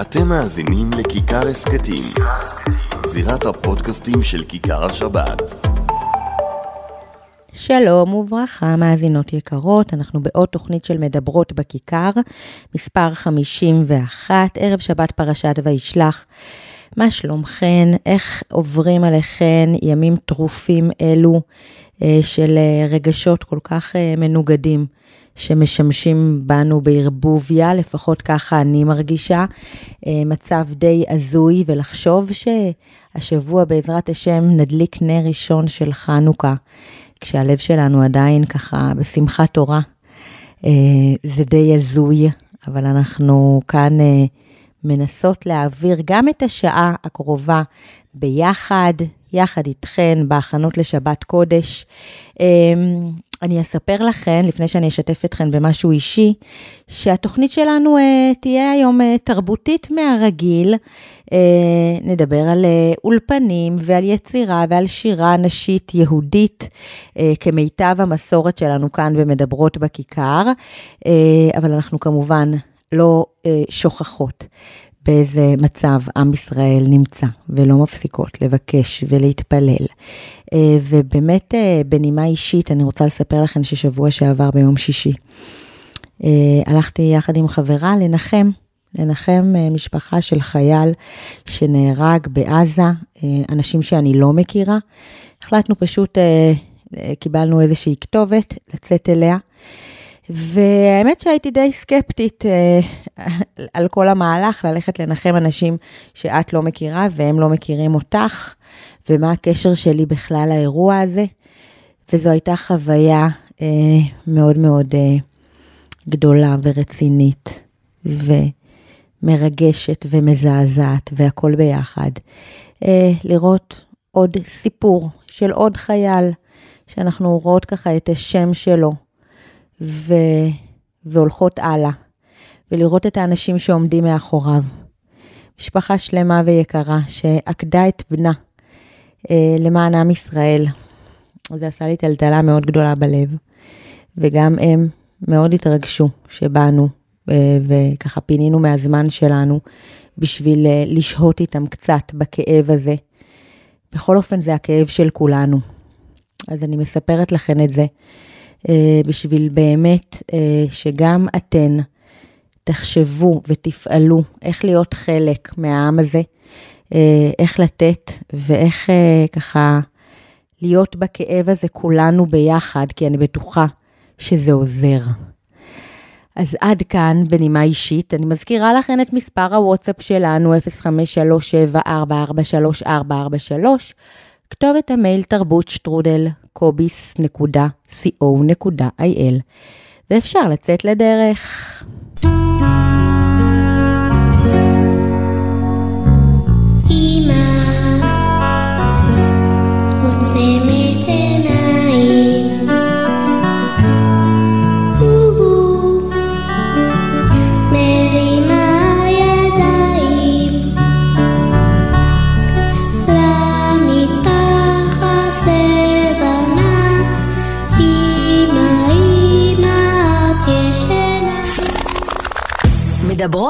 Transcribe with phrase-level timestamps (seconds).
[0.00, 2.12] אתם מאזינים לכיכר הסכתים,
[3.06, 5.66] זירת הפודקאסטים של כיכר השבת.
[7.52, 12.10] שלום וברכה, מאזינות יקרות, אנחנו בעוד תוכנית של מדברות בכיכר,
[12.74, 16.26] מספר 51, ערב שבת פרשת וישלח.
[16.96, 17.88] מה שלומכן?
[18.06, 21.40] איך עוברים עליכן ימים טרופים אלו
[22.02, 24.86] אה, של אה, רגשות כל כך אה, מנוגדים?
[25.40, 29.44] שמשמשים בנו בערבוביה, לפחות ככה אני מרגישה.
[30.08, 36.54] מצב די הזוי, ולחשוב שהשבוע בעזרת השם נדליק נר ראשון של חנוכה,
[37.20, 39.80] כשהלב שלנו עדיין ככה בשמחת תורה.
[41.26, 42.28] זה די הזוי,
[42.66, 43.98] אבל אנחנו כאן
[44.84, 47.62] מנסות להעביר גם את השעה הקרובה
[48.14, 48.94] ביחד,
[49.32, 51.86] יחד איתכן, בהכנות לשבת קודש.
[52.40, 53.10] אמ,
[53.42, 56.34] אני אספר לכן, לפני שאני אשתף אתכן במשהו אישי,
[56.88, 58.00] שהתוכנית שלנו uh,
[58.40, 60.74] תהיה היום uh, תרבותית מהרגיל.
[60.74, 61.34] Uh,
[62.02, 66.68] נדבר על uh, אולפנים ועל יצירה ועל שירה נשית יהודית,
[67.08, 70.42] uh, כמיטב המסורת שלנו כאן במדברות בכיכר,
[71.04, 71.08] uh,
[71.58, 72.50] אבל אנחנו כמובן
[72.92, 74.44] לא אה, שוכחות
[75.06, 79.86] באיזה מצב עם ישראל נמצא, ולא מפסיקות לבקש ולהתפלל.
[80.54, 85.12] אה, ובאמת, אה, בנימה אישית, אני רוצה לספר לכם ששבוע שעבר ביום שישי,
[86.24, 86.30] אה,
[86.66, 88.50] הלכתי יחד עם חברה לנחם.
[88.98, 90.92] לנחם משפחה של חייל
[91.46, 92.82] שנהרג בעזה,
[93.48, 94.78] אנשים שאני לא מכירה.
[95.42, 96.18] החלטנו פשוט,
[97.20, 99.36] קיבלנו איזושהי כתובת לצאת אליה.
[100.32, 102.80] והאמת שהייתי די סקפטית אה,
[103.74, 105.76] על כל המהלך, ללכת לנחם אנשים
[106.14, 108.54] שאת לא מכירה והם לא מכירים אותך,
[109.10, 111.24] ומה הקשר שלי בכלל לאירוע הזה.
[112.12, 113.28] וזו הייתה חוויה
[113.62, 113.66] אה,
[114.26, 115.16] מאוד מאוד אה,
[116.08, 117.62] גדולה ורצינית,
[118.04, 122.10] ומרגשת ומזעזעת, והכול ביחד.
[122.84, 126.30] אה, לראות עוד סיפור של עוד חייל,
[126.86, 129.09] שאנחנו רואות ככה את השם שלו.
[129.80, 130.14] ו...
[131.04, 131.90] והולכות הלאה,
[132.72, 134.62] ולראות את האנשים שעומדים מאחוריו.
[135.60, 138.32] משפחה שלמה ויקרה שעקדה את בנה
[139.30, 140.66] אה, למען עם ישראל.
[141.52, 143.34] זה עשה לי טלטלה מאוד גדולה בלב,
[144.16, 144.88] וגם הם
[145.28, 146.88] מאוד התרגשו שבאנו,
[147.30, 149.60] אה, וככה פינינו מהזמן שלנו
[150.18, 152.94] בשביל אה, לשהות איתם קצת בכאב הזה.
[153.92, 155.60] בכל אופן, זה הכאב של כולנו.
[156.48, 157.86] אז אני מספרת לכם את זה.
[158.68, 161.76] אה, בשביל באמת אה, שגם אתן
[162.64, 166.22] תחשבו ותפעלו איך להיות חלק מהעם הזה,
[166.94, 168.90] אה, איך לתת ואיך
[169.32, 169.80] ככה
[170.62, 173.66] להיות בכאב הזה כולנו ביחד, כי אני בטוחה
[174.18, 174.98] שזה עוזר.
[176.36, 180.62] אז עד כאן, בנימה אישית, אני מזכירה לכם את מספר הוואטסאפ שלנו, 0537443443,
[184.50, 189.34] כתובת המייל תרבות שטרודל קוביס.co.il,
[190.10, 191.84] ואפשר לצאת לדרך.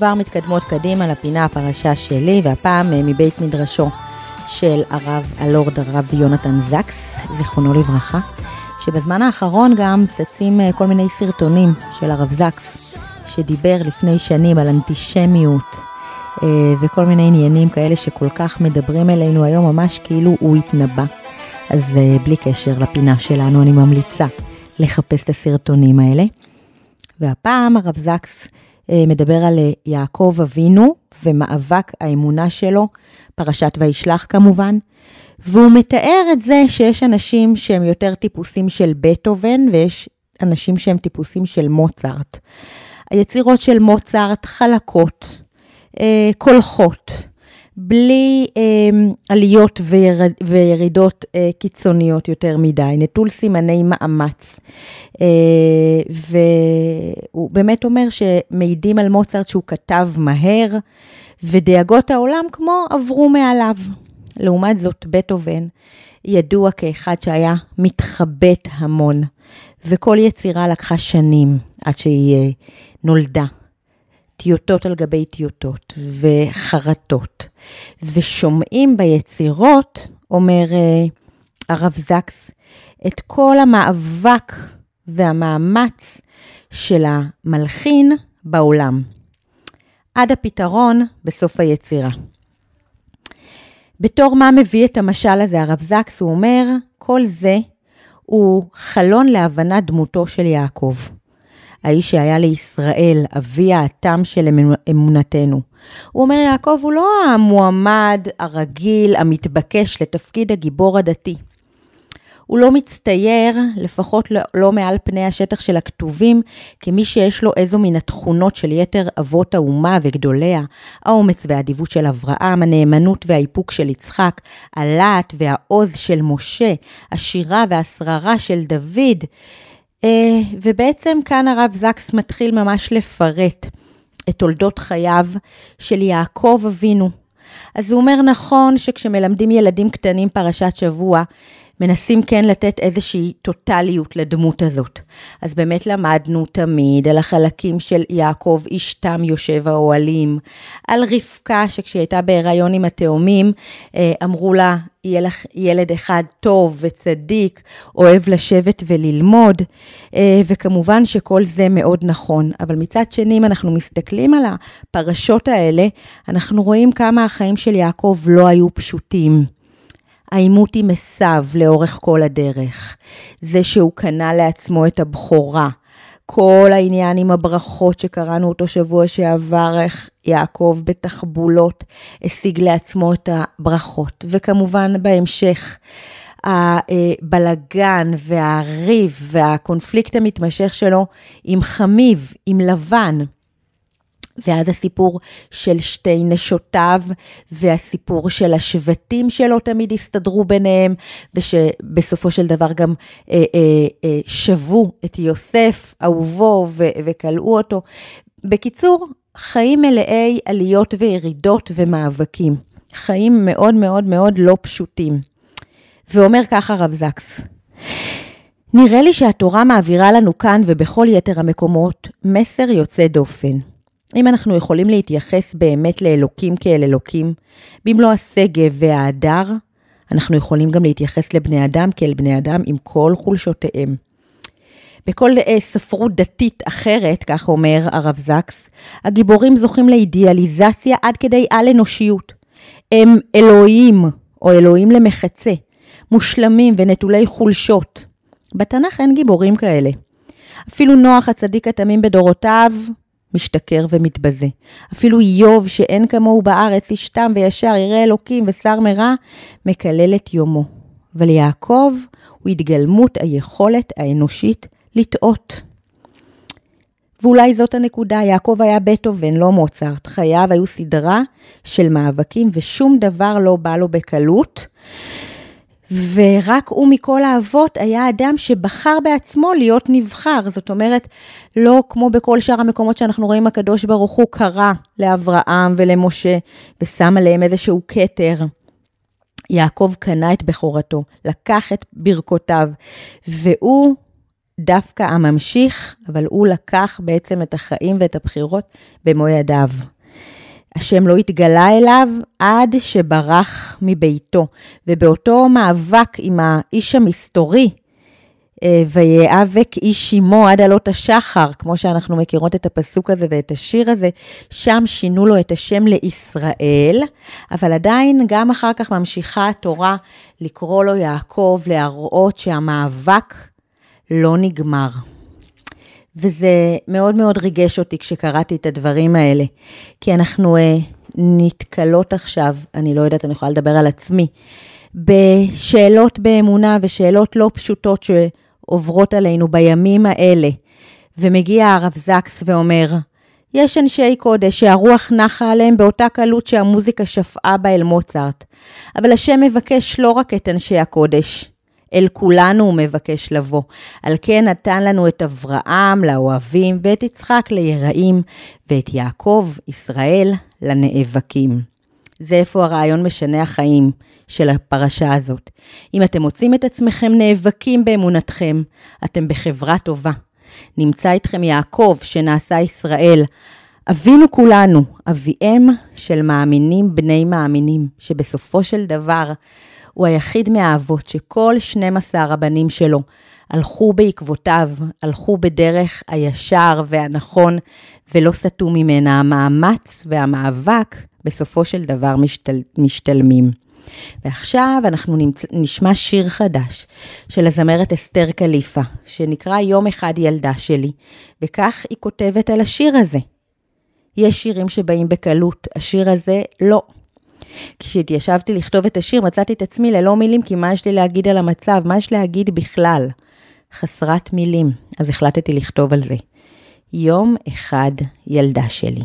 [0.00, 3.90] כבר מתקדמות קדימה לפינה הפרשה שלי, והפעם אה, מבית מדרשו
[4.48, 8.18] של הרב הלורד הרב יונתן זקס, זיכרונו לברכה,
[8.84, 12.94] שבזמן האחרון גם צצים אה, כל מיני סרטונים של הרב זקס,
[13.26, 15.76] שדיבר לפני שנים על אנטישמיות
[16.42, 16.48] אה,
[16.80, 21.04] וכל מיני עניינים כאלה שכל כך מדברים אלינו היום, ממש כאילו הוא התנבא.
[21.70, 24.26] אז בלי קשר לפינה שלנו, אני ממליצה
[24.78, 26.24] לחפש את הסרטונים האלה.
[27.20, 28.48] והפעם הרב זקס
[29.06, 30.94] מדבר על אה, יעקב אבינו
[31.24, 32.88] ומאבק האמונה שלו,
[33.34, 34.78] פרשת וישלח כמובן,
[35.38, 40.08] והוא מתאר את זה שיש אנשים שהם יותר טיפוסים של בטהובן ויש
[40.42, 42.38] אנשים שהם טיפוסים של מוצרט.
[43.10, 45.38] היצירות של מוצרט חלקות,
[46.00, 47.12] אה, קולחות,
[47.76, 48.62] בלי אה,
[49.28, 54.60] עליות וירד, וירידות אה, קיצוניות יותר מדי, נטול סימני מאמץ.
[55.20, 55.26] אה,
[57.32, 60.76] והוא באמת אומר שמעידים על מוצרט שהוא כתב מהר,
[61.42, 63.74] ודאגות העולם כמו עברו מעליו.
[64.38, 65.66] לעומת זאת, בטהובן
[66.24, 69.22] ידוע כאחד שהיה מתחבט המון,
[69.84, 72.52] וכל יצירה לקחה שנים עד שהיא
[73.04, 73.44] נולדה.
[74.42, 77.48] טיוטות על גבי טיוטות וחרטות,
[78.02, 80.64] ושומעים ביצירות, אומר
[81.68, 82.50] הרב זקס,
[83.06, 84.52] את כל המאבק
[85.06, 86.20] והמאמץ
[86.70, 89.02] של המלחין בעולם,
[90.14, 92.10] עד הפתרון בסוף היצירה.
[94.00, 96.64] בתור מה מביא את המשל הזה הרב זקס, הוא אומר,
[96.98, 97.58] כל זה
[98.22, 100.94] הוא חלון להבנת דמותו של יעקב.
[101.84, 104.48] האיש שהיה לישראל, אבי האתם של
[104.90, 105.60] אמונתנו.
[106.12, 111.34] הוא אומר, יעקב הוא לא המועמד הרגיל, המתבקש לתפקיד הגיבור הדתי.
[112.50, 116.42] הוא לא מצטייר, לפחות לא, לא מעל פני השטח של הכתובים,
[116.80, 120.62] כמי שיש לו איזו מן התכונות של יתר אבות האומה וגדוליה,
[121.04, 124.40] האומץ והאדיבות של אברהם, הנאמנות והאיפוק של יצחק,
[124.76, 126.74] הלהט והעוז של משה,
[127.12, 129.24] השירה והשררה של דוד.
[130.04, 133.66] אה, ובעצם כאן הרב זקס מתחיל ממש לפרט
[134.28, 135.26] את תולדות חייו
[135.78, 137.10] של יעקב אבינו.
[137.74, 141.22] אז הוא אומר, נכון שכשמלמדים ילדים קטנים פרשת שבוע,
[141.80, 144.98] מנסים כן לתת איזושהי טוטליות לדמות הזאת.
[145.42, 150.38] אז באמת למדנו תמיד על החלקים של יעקב איש תם יושב האוהלים,
[150.88, 153.52] על רבקה שכשהיא הייתה בהיריון עם התאומים,
[153.96, 157.62] אה, אמרו לה, יהיה לך ילד אחד טוב וצדיק,
[157.94, 159.62] אוהב לשבת וללמוד,
[160.14, 162.50] אה, וכמובן שכל זה מאוד נכון.
[162.60, 165.86] אבל מצד שני, אם אנחנו מסתכלים על הפרשות האלה,
[166.28, 169.59] אנחנו רואים כמה החיים של יעקב לא היו פשוטים.
[170.32, 172.96] העימות עם עשיו לאורך כל הדרך,
[173.40, 175.68] זה שהוא קנה לעצמו את הבכורה,
[176.26, 181.84] כל העניין עם הברכות שקראנו אותו שבוע שעבר, איך יעקב בתחבולות
[182.24, 185.78] השיג לעצמו את הברכות, וכמובן בהמשך.
[186.44, 191.06] הבלגן והריב והקונפליקט המתמשך שלו
[191.44, 193.18] עם חמיב, עם לבן.
[194.46, 195.20] ואז הסיפור
[195.50, 197.02] של שתי נשותיו,
[197.52, 200.94] והסיפור של השבטים שלא תמיד הסתדרו ביניהם,
[201.34, 202.94] ושבסופו של דבר גם
[203.30, 206.68] אה, אה, אה, שבו את יוסף, אהובו,
[207.04, 207.82] וכלאו אותו.
[208.44, 212.56] בקיצור, חיים מלאי עליות וירידות ומאבקים.
[212.92, 215.20] חיים מאוד מאוד מאוד לא פשוטים.
[216.14, 217.40] ואומר ככה רב זקס,
[218.74, 223.69] נראה לי שהתורה מעבירה לנו כאן ובכל יתר המקומות מסר יוצא דופן.
[224.16, 227.34] אם אנחנו יכולים להתייחס באמת לאלוקים כאל אלוקים,
[227.84, 229.42] במלוא השגב וההדר,
[230.12, 233.96] אנחנו יכולים גם להתייחס לבני אדם כאל בני אדם עם כל חולשותיהם.
[235.06, 238.68] בכל אה, ספרות דתית אחרת, כך אומר הרב זקס,
[239.04, 242.32] הגיבורים זוכים לאידיאליזציה עד כדי על-אנושיות.
[242.92, 244.04] הם אלוהים,
[244.42, 245.52] או אלוהים למחצה,
[246.12, 248.04] מושלמים ונטולי חולשות.
[248.54, 249.90] בתנ"ך אין גיבורים כאלה.
[250.68, 252.72] אפילו נוח הצדיק התמים בדורותיו
[253.34, 254.46] משתכר ומתבזה.
[254.92, 259.14] אפילו איוב, שאין כמוהו בארץ, איש תם וישר, ירא אלוקים ושר מרע,
[259.66, 260.64] מקלל את יומו.
[261.16, 261.92] אבל יעקב
[262.38, 265.62] הוא התגלמות היכולת האנושית לטעות.
[267.22, 270.06] ואולי זאת הנקודה, יעקב היה בטהובן, לא מוצרט.
[270.06, 271.22] חייו היו סדרה
[271.64, 274.66] של מאבקים ושום דבר לא בא לו בקלות.
[275.92, 280.40] ורק הוא מכל האבות היה אדם שבחר בעצמו להיות נבחר.
[280.50, 281.08] זאת אומרת,
[281.56, 286.38] לא כמו בכל שאר המקומות שאנחנו רואים, הקדוש ברוך הוא קרא לאברהם ולמשה
[286.82, 288.34] ושם עליהם איזשהו כתר.
[289.50, 292.68] יעקב קנה את בכורתו, לקח את ברכותיו,
[293.28, 293.94] והוא
[294.60, 298.64] דווקא הממשיך, אבל הוא לקח בעצם את החיים ואת הבחירות
[299.04, 299.68] במו ידיו.
[300.76, 302.08] השם לא התגלה אליו
[302.38, 304.46] עד שברח מביתו.
[304.86, 307.70] ובאותו מאבק עם האיש המסתורי,
[308.62, 313.90] אה, ויאבק איש עמו עד עלות השחר, כמו שאנחנו מכירות את הפסוק הזה ואת השיר
[313.90, 314.08] הזה,
[314.50, 317.02] שם שינו לו את השם לישראל,
[317.50, 319.96] אבל עדיין גם אחר כך ממשיכה התורה
[320.40, 323.34] לקרוא לו יעקב, להראות שהמאבק
[324.10, 324.88] לא נגמר.
[326.16, 329.44] וזה מאוד מאוד ריגש אותי כשקראתי את הדברים האלה,
[330.00, 330.76] כי אנחנו אה,
[331.16, 334.26] נתקלות עכשיו, אני לא יודעת, אני יכולה לדבר על עצמי,
[334.94, 340.48] בשאלות באמונה ושאלות לא פשוטות שעוברות עלינו בימים האלה.
[341.18, 342.86] ומגיע הרב זקס ואומר,
[343.54, 348.44] יש אנשי קודש שהרוח נחה עליהם באותה קלות שהמוזיקה שפעה בה אל מוצרט.
[348.96, 351.50] אבל השם מבקש לא רק את אנשי הקודש,
[351.94, 353.62] אל כולנו הוא מבקש לבוא.
[354.02, 358.22] על כן נתן לנו את אברהם לאוהבים, ואת יצחק ליראים,
[358.70, 360.32] ואת יעקב, ישראל,
[360.62, 361.60] לנאבקים.
[362.20, 363.90] זה איפה הרעיון משנה החיים
[364.28, 365.50] של הפרשה הזאת.
[365.94, 368.62] אם אתם מוצאים את עצמכם נאבקים באמונתכם,
[369.04, 370.10] אתם בחברה טובה.
[370.78, 373.22] נמצא איתכם יעקב, שנעשה ישראל.
[373.90, 379.32] אבינו כולנו, אביהם של מאמינים בני מאמינים, שבסופו של דבר
[379.94, 383.00] הוא היחיד מהאבות שכל 12 הבנים שלו
[383.50, 384.70] הלכו בעקבותיו,
[385.02, 387.58] הלכו בדרך הישר והנכון
[388.14, 389.20] ולא סטו ממנה.
[389.20, 393.50] המאמץ והמאבק בסופו של דבר משתל, משתלמים.
[394.24, 395.16] ועכשיו אנחנו
[395.52, 396.86] נשמע שיר חדש
[397.28, 400.92] של הזמרת אסתר קליפה, שנקרא יום אחד ילדה שלי,
[401.42, 403.18] וכך היא כותבת על השיר הזה.
[404.16, 406.82] יש שירים שבאים בקלות, השיר הזה לא.
[407.78, 411.38] כשהתיישבתי לכתוב את השיר, מצאתי את עצמי ללא מילים, כי מה יש לי להגיד על
[411.38, 411.82] המצב?
[411.84, 413.08] מה יש להגיד בכלל?
[413.72, 414.70] חסרת מילים.
[414.98, 416.14] אז החלטתי לכתוב על זה.
[416.92, 417.92] יום אחד
[418.26, 419.02] ילדה שלי.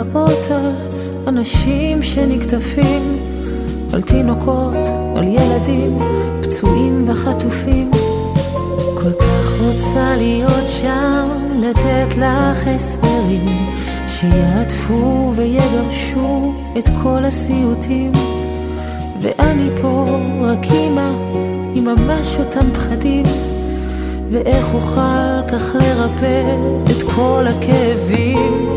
[0.00, 0.72] על
[1.26, 3.18] אנשים שנקטפים,
[3.92, 5.98] על תינוקות, על ילדים,
[6.42, 7.90] פצועים וחטופים.
[8.94, 11.28] כל כך רוצה להיות שם,
[11.60, 13.66] לתת לך הסברים,
[14.06, 18.12] שיעטפו ויגרשו את כל הסיוטים.
[19.20, 20.04] ואני פה
[20.40, 21.10] רק אימא
[21.74, 23.26] עם ממש אותם פחדים
[24.30, 26.56] ואיך אוכל כך לרפא
[26.90, 28.76] את כל הכאבים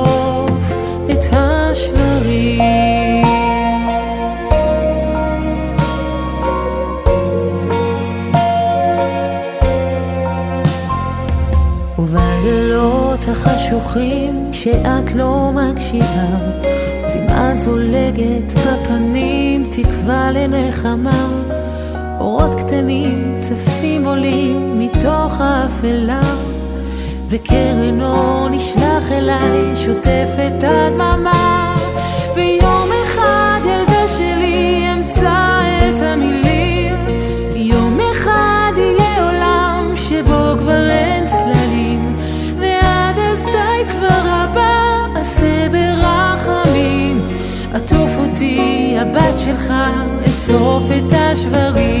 [13.45, 16.27] החשוכים שאת לא מקשיבה,
[17.13, 21.27] דמעה זולגת בפנים, תקווה לנחמה.
[22.19, 26.21] אורות קטנים צפים עולים מתוך האפלה.
[27.27, 31.80] וקרן אור נשלח אליי, שוטף את הדממה.
[50.27, 52.00] אסוף את השברים.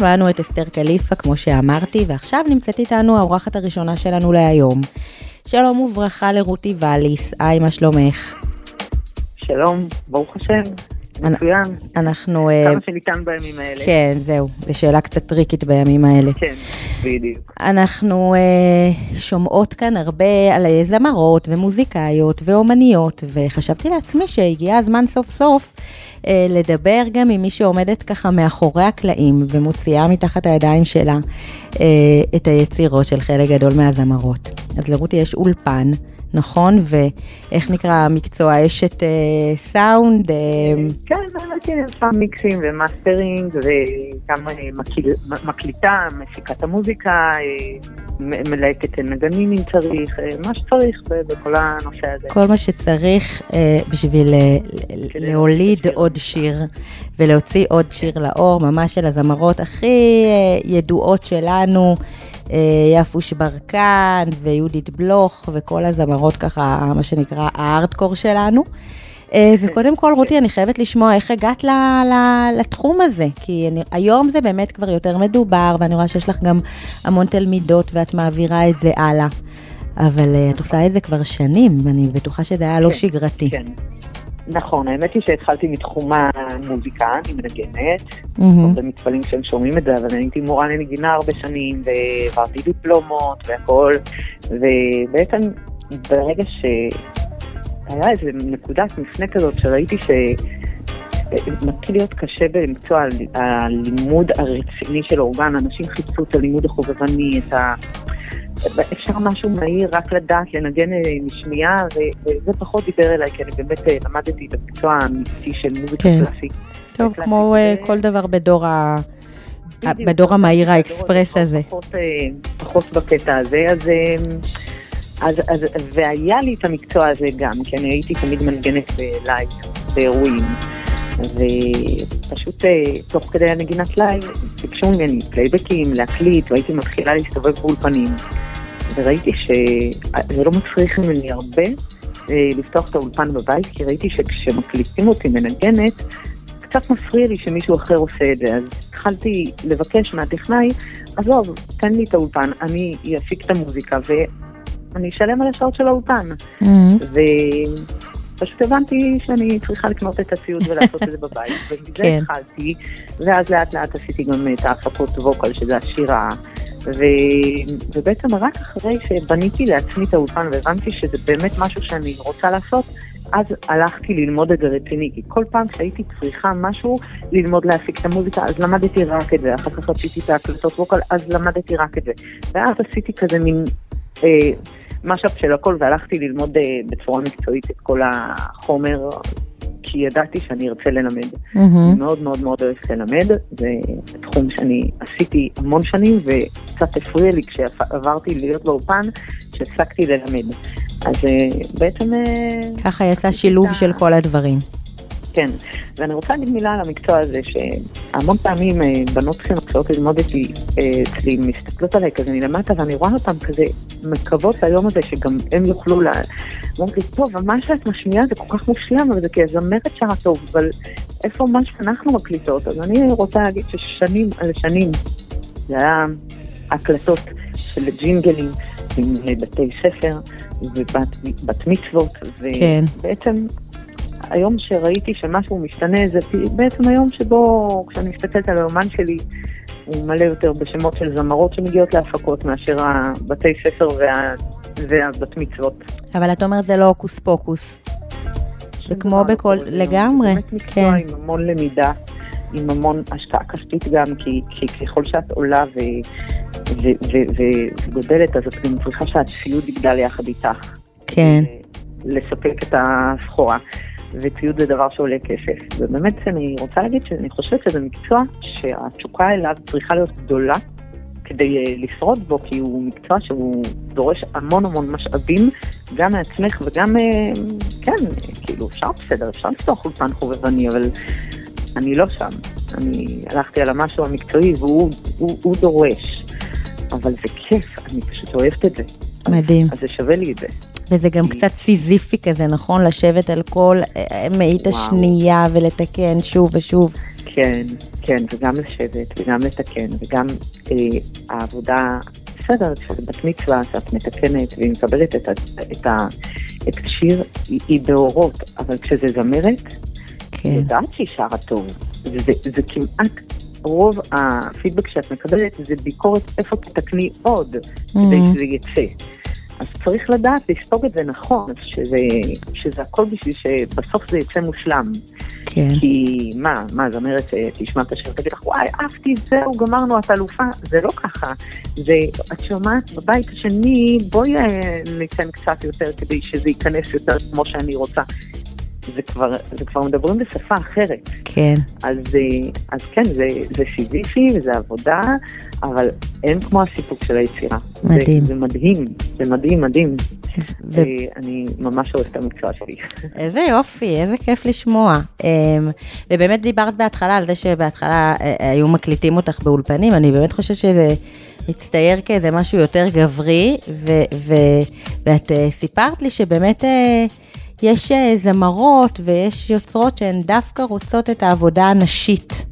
[0.00, 4.80] שמענו את אסתר קליפה, כמו שאמרתי, ועכשיו נמצאת איתנו האורחת הראשונה שלנו להיום.
[5.46, 8.34] שלום וברכה לרותי ואליס, היי, מה שלומך?
[9.36, 10.74] שלום, ברוך השם,
[11.20, 11.62] מצוין.
[11.96, 12.50] אנחנו...
[12.50, 13.84] אה, כמה שניתן בימים האלה.
[13.84, 16.32] כן, זהו, זו שאלה קצת טריקית בימים האלה.
[16.32, 16.54] כן,
[17.04, 17.52] בדיוק.
[17.60, 25.72] אנחנו uh, שומעות כאן הרבה על זמרות ומוזיקאיות ואומניות, וחשבתי לעצמי שהגיע הזמן סוף סוף
[25.76, 31.18] uh, לדבר גם עם מי שעומדת ככה מאחורי הקלעים ומוציאה מתחת הידיים שלה
[31.70, 31.76] uh,
[32.36, 34.60] את היצירות של חלק גדול מהזמרות.
[34.78, 35.90] אז לרותי יש אולפן.
[36.34, 36.76] נכון?
[36.80, 38.66] ואיך נקרא המקצוע?
[38.66, 39.08] אשת אה,
[39.56, 40.30] סאונד?
[40.30, 40.36] אה...
[41.06, 45.12] כן, באמת יש שם מיקסים ומאסטרינג וגם אה, מקיל,
[45.44, 47.40] מקליטה, מפיקת המוזיקה, אה,
[48.20, 52.28] מלהקת נגנים אם צריך, אה, מה שצריך בכל הנושא הזה.
[52.28, 54.58] כל מה שצריך אה, בשביל אה,
[55.14, 56.54] להוליד עוד שיר
[57.18, 61.96] ולהוציא עוד שיר לאור, ממש של הזמרות הכי אה, ידועות שלנו.
[62.54, 68.64] אה, יפוש ברקן ויהודית בלוך וכל הזמרות ככה, מה שנקרא הארדקור שלנו.
[69.34, 71.68] אה, וקודם כל, רותי, אני חייבת לשמוע איך הגעת ל,
[72.10, 72.14] ל,
[72.60, 76.58] לתחום הזה, כי אני, היום זה באמת כבר יותר מדובר, ואני רואה שיש לך גם
[77.04, 79.28] המון תלמידות ואת מעבירה את זה הלאה.
[79.96, 83.50] אבל אה, את עושה את זה כבר שנים, ואני בטוחה שזה היה לא כן, שגרתי.
[83.50, 83.66] כן.
[84.48, 88.74] נכון, האמת היא שהתחלתי מתחום המוזיקה, אני מנגנת, mm-hmm.
[88.74, 93.92] במתפעלים שהם שומעים את זה, אבל אני הייתי מורה לנגינה הרבה שנים, ועברתי דיפלומות והכל,
[94.50, 95.40] ובעצם
[96.10, 100.10] ברגע שהיה איזו נקודת מפנה כזאת שראיתי ש...
[101.62, 103.02] מתחיל להיות קשה במקצוע
[103.34, 107.74] הלימוד הרציני של אורגן, אנשים חיפשו את הלימוד החובבני, את ה...
[108.92, 113.88] אפשר משהו מהיר, רק לדעת לנגן אה, משמיעה, וזה פחות דיבר אליי, כי אני באמת
[113.88, 116.24] אה, למדתי את המקצוע האמיתי של מוזיקה כן.
[116.24, 116.52] קלאסית.
[116.96, 117.56] טוב, כמו ו...
[117.56, 118.96] אה, כל דבר בדור ה...
[119.78, 121.60] בדיוק, בדור המהיר האקספרס הזה.
[121.68, 121.94] פחות,
[122.56, 123.80] פחות בקטע הזה, אז,
[125.20, 129.48] אז, אז, והיה לי את המקצוע הזה גם, כי אני הייתי תמיד מנגנת ב live,
[129.94, 130.44] באירועים.
[131.18, 132.64] ופשוט
[133.08, 134.24] תוך כדי הנגינת live
[134.62, 138.08] ביקשו ממני פלייבקים, להקליט, והייתי מתחילה להסתובב באולפנים.
[138.94, 141.62] וראיתי שזה לא מצריך ממני הרבה
[142.30, 146.02] אה, לפתוח את האולפן בבית, כי ראיתי שכשמקליטים אותי מנגנת,
[146.60, 148.56] קצת מפריע לי שמישהו אחר עושה את זה.
[148.56, 150.68] אז התחלתי לבקש מהטכנאי,
[151.16, 156.28] עזוב, תן לי את האולפן, אני אפיק את המוזיקה ואני אשלם על השעות של האולפן.
[156.62, 157.04] Mm-hmm.
[158.36, 162.18] ופשוט הבנתי שאני צריכה לקנות את הציוד ולעשות את זה בבית, ומזה כן.
[162.22, 162.74] התחלתי,
[163.18, 166.28] ואז לאט לאט עשיתי גם את ההפקות ווקל, שזה השירה.
[166.86, 167.04] ו...
[167.94, 172.84] ובעצם רק אחרי שבניתי לעצמי את האולפן והבנתי שזה באמת משהו שאני רוצה לעשות,
[173.32, 176.98] אז הלכתי ללמוד את זה רציני, כי כל פעם שהייתי צריכה משהו,
[177.32, 180.98] ללמוד להפיק את המוזיקה, אז למדתי רק את זה, אחר כך רציתי את ההקלטות ווקל,
[181.10, 182.12] אז למדתי רק את זה.
[182.52, 183.64] ואז עשיתי כזה מין
[184.24, 184.50] אה,
[185.04, 189.08] משאפ של הכל, והלכתי ללמוד אה, בצורה מקצועית את כל החומר
[189.94, 191.24] כי ידעתי שאני ארצה ללמד.
[191.24, 191.58] Mm-hmm.
[191.58, 193.68] אני מאוד מאוד מאוד אוהבת ללמד, זה
[194.30, 199.00] תחום שאני עשיתי המון שנים, וקצת הפריע לי כשעברתי להיות באופן,
[199.54, 200.54] שהפסקתי ללמד.
[201.06, 202.14] אז אה, בעצם...
[202.14, 204.58] אה, ככה יצא שילוב של כל הדברים.
[205.34, 205.50] כן,
[205.96, 211.02] ואני רוצה להגיד מילה על המקצוע הזה, שהמון פעמים אה, בנות שמתחילות ללמוד אותי אה,
[211.02, 213.64] אצלי, מסתכלות עליי כזה מלמטה, ואני רואה אותן כזה
[214.04, 216.06] מקוות ליום הזה שגם הם יוכלו ל...
[216.78, 220.16] אומרות לי, טוב, מה שאת משמיעה זה כל כך מושלם, אבל זה כי הזמרת שרה
[220.22, 220.70] טוב, אבל
[221.24, 222.68] איפה מה שאנחנו מקליטות?
[222.68, 224.90] אז אני רוצה להגיד ששנים על שנים
[225.68, 226.06] זה היה
[226.70, 227.20] הקלטות
[227.56, 228.50] של ג'ינגלים
[228.96, 230.18] עם בתי ספר
[230.62, 232.12] ובת מצוות,
[232.52, 232.84] כן.
[234.30, 236.18] היום שראיתי שמשהו משתנה, זה
[236.56, 239.16] בעצם היום שבו, כשאני מסתכלת על האומן שלי,
[239.84, 244.34] הוא מלא יותר בשמות של זמרות שמגיעות להפקות מאשר הבתי ספר וה,
[244.88, 245.84] והבת מצוות.
[246.14, 247.78] אבל את אומרת זה לא הוקוס פוקוס.
[248.90, 250.34] וכמו בכל, לגמרי, כן.
[250.34, 251.92] באמת מקצוע עם המון למידה,
[252.52, 255.78] עם המון השקעה כספית גם, כי, כי ככל שאת עולה ו,
[256.82, 257.12] ו, ו,
[257.86, 260.76] וגודלת, אז את גם צריכה שהציוד יגדל יחד איתך.
[261.06, 261.44] כן.
[262.04, 263.58] לספק את הסחורה.
[264.20, 265.78] וציוד זה דבר שעולה כסף.
[265.78, 270.54] ובאמת אני רוצה להגיד שאני חושבת שזה מקצוע שהתשוקה אליו צריכה להיות גדולה
[271.24, 275.48] כדי uh, לשרוד בו, כי הוא מקצוע שהוא דורש המון המון משאבים,
[275.94, 277.38] גם מעצמך וגם, uh,
[277.82, 277.92] כן,
[278.42, 280.82] כאילו אפשר בסדר, אפשר לפתוח אולפן חובבני, אבל
[281.76, 282.28] אני לא שם.
[282.78, 286.24] אני הלכתי על המשהו המקצועי והוא הוא, הוא דורש.
[286.92, 288.82] אבל זה כיף, אני פשוט אוהבת את זה.
[289.28, 289.66] מדהים.
[289.66, 290.46] אז, אז זה שווה לי את זה.
[290.90, 292.84] וזה גם קצת סיזיפי כזה, נכון?
[292.84, 296.94] לשבת על כל אה, מאית השנייה ולתקן שוב ושוב.
[297.26, 297.66] כן,
[298.02, 300.26] כן, וגם לשבת, וגם לתקן, וגם
[300.72, 300.76] אה,
[301.30, 301.98] העבודה,
[302.38, 305.86] בסדר, כשאת בת מצווה, שאת מתקנת והיא מקבלת את, את,
[306.68, 309.62] את השיר, היא, היא באורות, אבל כשזה זמרת,
[310.32, 310.48] כן.
[310.48, 311.66] היא יודעת שהיא שרה טוב.
[312.04, 313.12] זה, זה כמעט
[313.62, 317.56] רוב הפידבק שאת מקבלת זה ביקורת איפה תתקני עוד,
[317.92, 318.34] כדי Mhm.
[318.34, 318.94] שזה יצא.
[319.60, 321.96] אז צריך לדעת לספוג את זה נכון, שזה,
[322.54, 324.92] שזה הכל בשביל שבסוף זה יצא מושלם.
[325.46, 325.68] כן.
[325.80, 330.10] כי מה, מה, זמרת אה, תשמע את השיר, תגיד לך, וואי, עפתי, זהו, גמרנו, את
[330.10, 330.44] אלופה.
[330.68, 331.32] זה לא ככה.
[331.76, 331.96] זה,
[332.32, 337.74] את שומעת בבית השני, בואי אה, ניתן קצת יותר כדי שזה ייכנס יותר כמו שאני
[337.74, 338.02] רוצה.
[338.86, 341.10] זה כבר, זה כבר מדברים בשפה אחרת.
[341.24, 341.54] כן.
[341.82, 345.00] אז, אה, אז כן, זה, זה סיזיפי וזה עבודה,
[345.62, 345.88] אבל
[346.24, 347.58] אין כמו הסיפוק של היצירה.
[347.84, 348.20] מדהים.
[348.20, 348.74] זה, זה מדהים,
[349.24, 349.96] זה מדהים, מדהים.
[350.64, 350.84] ו- אה,
[351.16, 352.76] אני ממש אוהבת את המקצוע שלי.
[353.16, 355.00] איזה יופי, איזה כיף לשמוע.
[355.24, 355.28] אמ,
[356.12, 360.94] ובאמת דיברת בהתחלה על זה שבהתחלה אה, היו מקליטים אותך באולפנים, אני באמת חושבת שזה
[361.48, 364.62] מצטייר כאיזה משהו יותר גברי, ו- ו-
[365.06, 367.06] ואת סיפרת לי שבאמת אה,
[367.62, 372.46] יש אה, זמרות ויש יוצרות שהן דווקא רוצות את העבודה הנשית.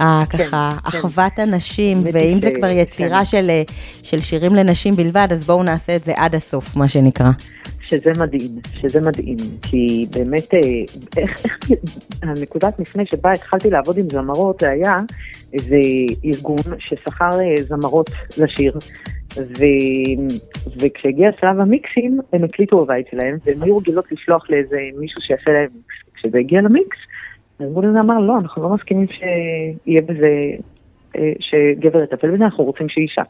[0.00, 0.88] אה, ככה, כן.
[0.88, 3.24] אחוות הנשים, ואם זה כבר יצירה כן.
[3.24, 3.62] של, אה,
[4.02, 7.30] של שירים לנשים בלבד, אז בואו נעשה את זה עד הסוף, מה שנקרא.
[7.88, 10.54] שזה מדהים, שזה מדהים, כי באמת,
[11.16, 11.56] איך, איך,
[12.22, 14.94] הנקודת מפנה שבה התחלתי לעבוד עם זמרות, זה היה
[15.52, 15.76] איזה
[16.24, 17.30] ארגון ששכר
[17.68, 18.78] זמרות לשיר,
[19.38, 19.64] ו,
[20.80, 25.68] וכשהגיע שלב המיקסים, הם הקליטו בבית שלהם, והם היו רגילות לשלוח לאיזה מישהו שיעשה להם
[25.74, 26.14] מיקס.
[26.14, 26.96] כשזה הגיע למיקס,
[27.60, 30.30] הארגון הזה אמר, לא, אנחנו לא מסכימים שיהיה בזה,
[31.16, 33.22] אה, שגבר יטפל בזה, אנחנו רוצים שאישה.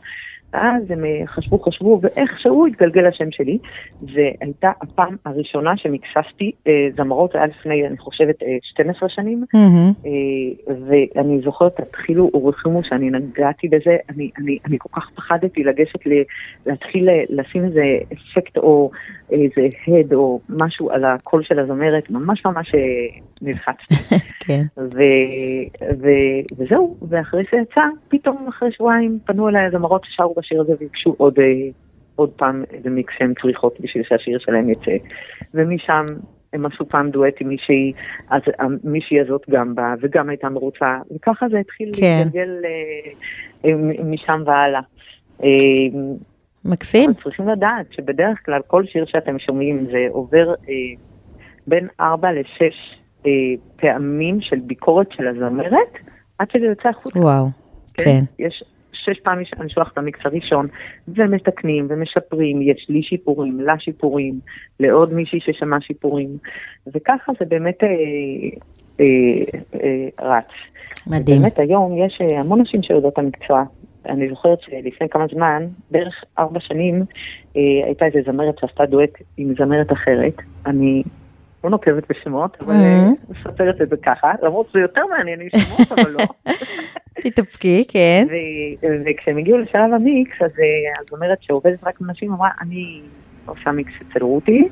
[0.52, 3.58] ואז הם אה, חשבו, חשבו, ואיכשהו התגלגל השם שלי,
[4.02, 9.92] והייתה הפעם הראשונה שמקססתי אה, זמרות, היה לפני, אני חושבת, אה, 12 שנים, מהמם.
[10.06, 16.06] אה, ואני זוכרת, התחילו ורחימו שאני נגעתי בזה, אני, אני, אני כל כך פחדתי לגשת,
[16.06, 16.10] ל,
[16.66, 18.90] להתחיל אה, לשים איזה אפקט או
[19.30, 22.80] איזה הד או משהו על הקול של הזמרת, ממש ממש אה,
[23.42, 23.94] נלחצתי.
[24.46, 24.62] כן.
[24.78, 25.00] ו,
[26.00, 26.08] ו,
[26.58, 31.38] וזהו, ואחרי זה יצא, פתאום אחרי שבועיים פנו אליי הזמרות ששרו בשיר הזה וביקשו עוד,
[31.38, 31.68] אה,
[32.16, 34.96] עוד פעם איזה מיקס שהן צריכות בשביל שהשיר שלהם יצא.
[35.54, 36.04] ומשם
[36.52, 37.92] הם עשו פעם דואט עם מישהי,
[38.30, 38.42] אז
[38.84, 42.22] מישהי הזאת גם באה וגם הייתה מרוצה, וככה זה התחיל כן.
[42.24, 43.10] להתגלגל אה,
[43.64, 44.80] אה, משם והלאה.
[45.42, 45.48] אה,
[46.64, 47.10] מקסים.
[47.10, 50.74] אבל צריכים לדעת שבדרך כלל כל שיר שאתם שומעים זה עובר אה,
[51.66, 52.62] בין 4 ל-6
[53.26, 53.30] אה,
[53.76, 55.92] פעמים של ביקורת של הזמרת,
[56.38, 57.18] עד שזה יוצא החוצה.
[57.18, 57.46] וואו.
[57.94, 58.20] כן.
[58.38, 58.64] יש
[59.06, 60.66] שש פעמים שאני שולחת את המיקס הראשון,
[61.08, 64.40] ומתקנים ומשפרים, יש לי שיפורים, לה שיפורים,
[64.80, 66.28] לעוד מישהי ששמע שיפורים,
[66.94, 67.88] וככה זה באמת אה,
[69.00, 69.06] אה,
[69.74, 70.50] אה, רץ.
[71.06, 71.42] מדהים.
[71.42, 73.64] באמת היום יש אה, המון נשים שיודעות את המקצוע.
[74.08, 77.04] אני זוכרת שלפני כמה זמן, בערך ארבע שנים,
[77.56, 80.36] אה, הייתה איזה זמרת שעשתה דואט עם זמרת אחרת.
[80.66, 81.02] אני
[81.64, 85.92] לא נוקבת בשמות, אבל אה, מספרת את זה ככה, למרות שזה יותר מעניין עם שמות,
[85.92, 86.24] אבל לא.
[87.30, 88.26] תתאפקי, כן.
[89.06, 93.00] וכשהם הגיעו לשלב המיקס, אז אה, הזמרת שעובדת רק עם נשים אמרה, אני
[93.46, 94.68] עושה מיקס אצל רותי,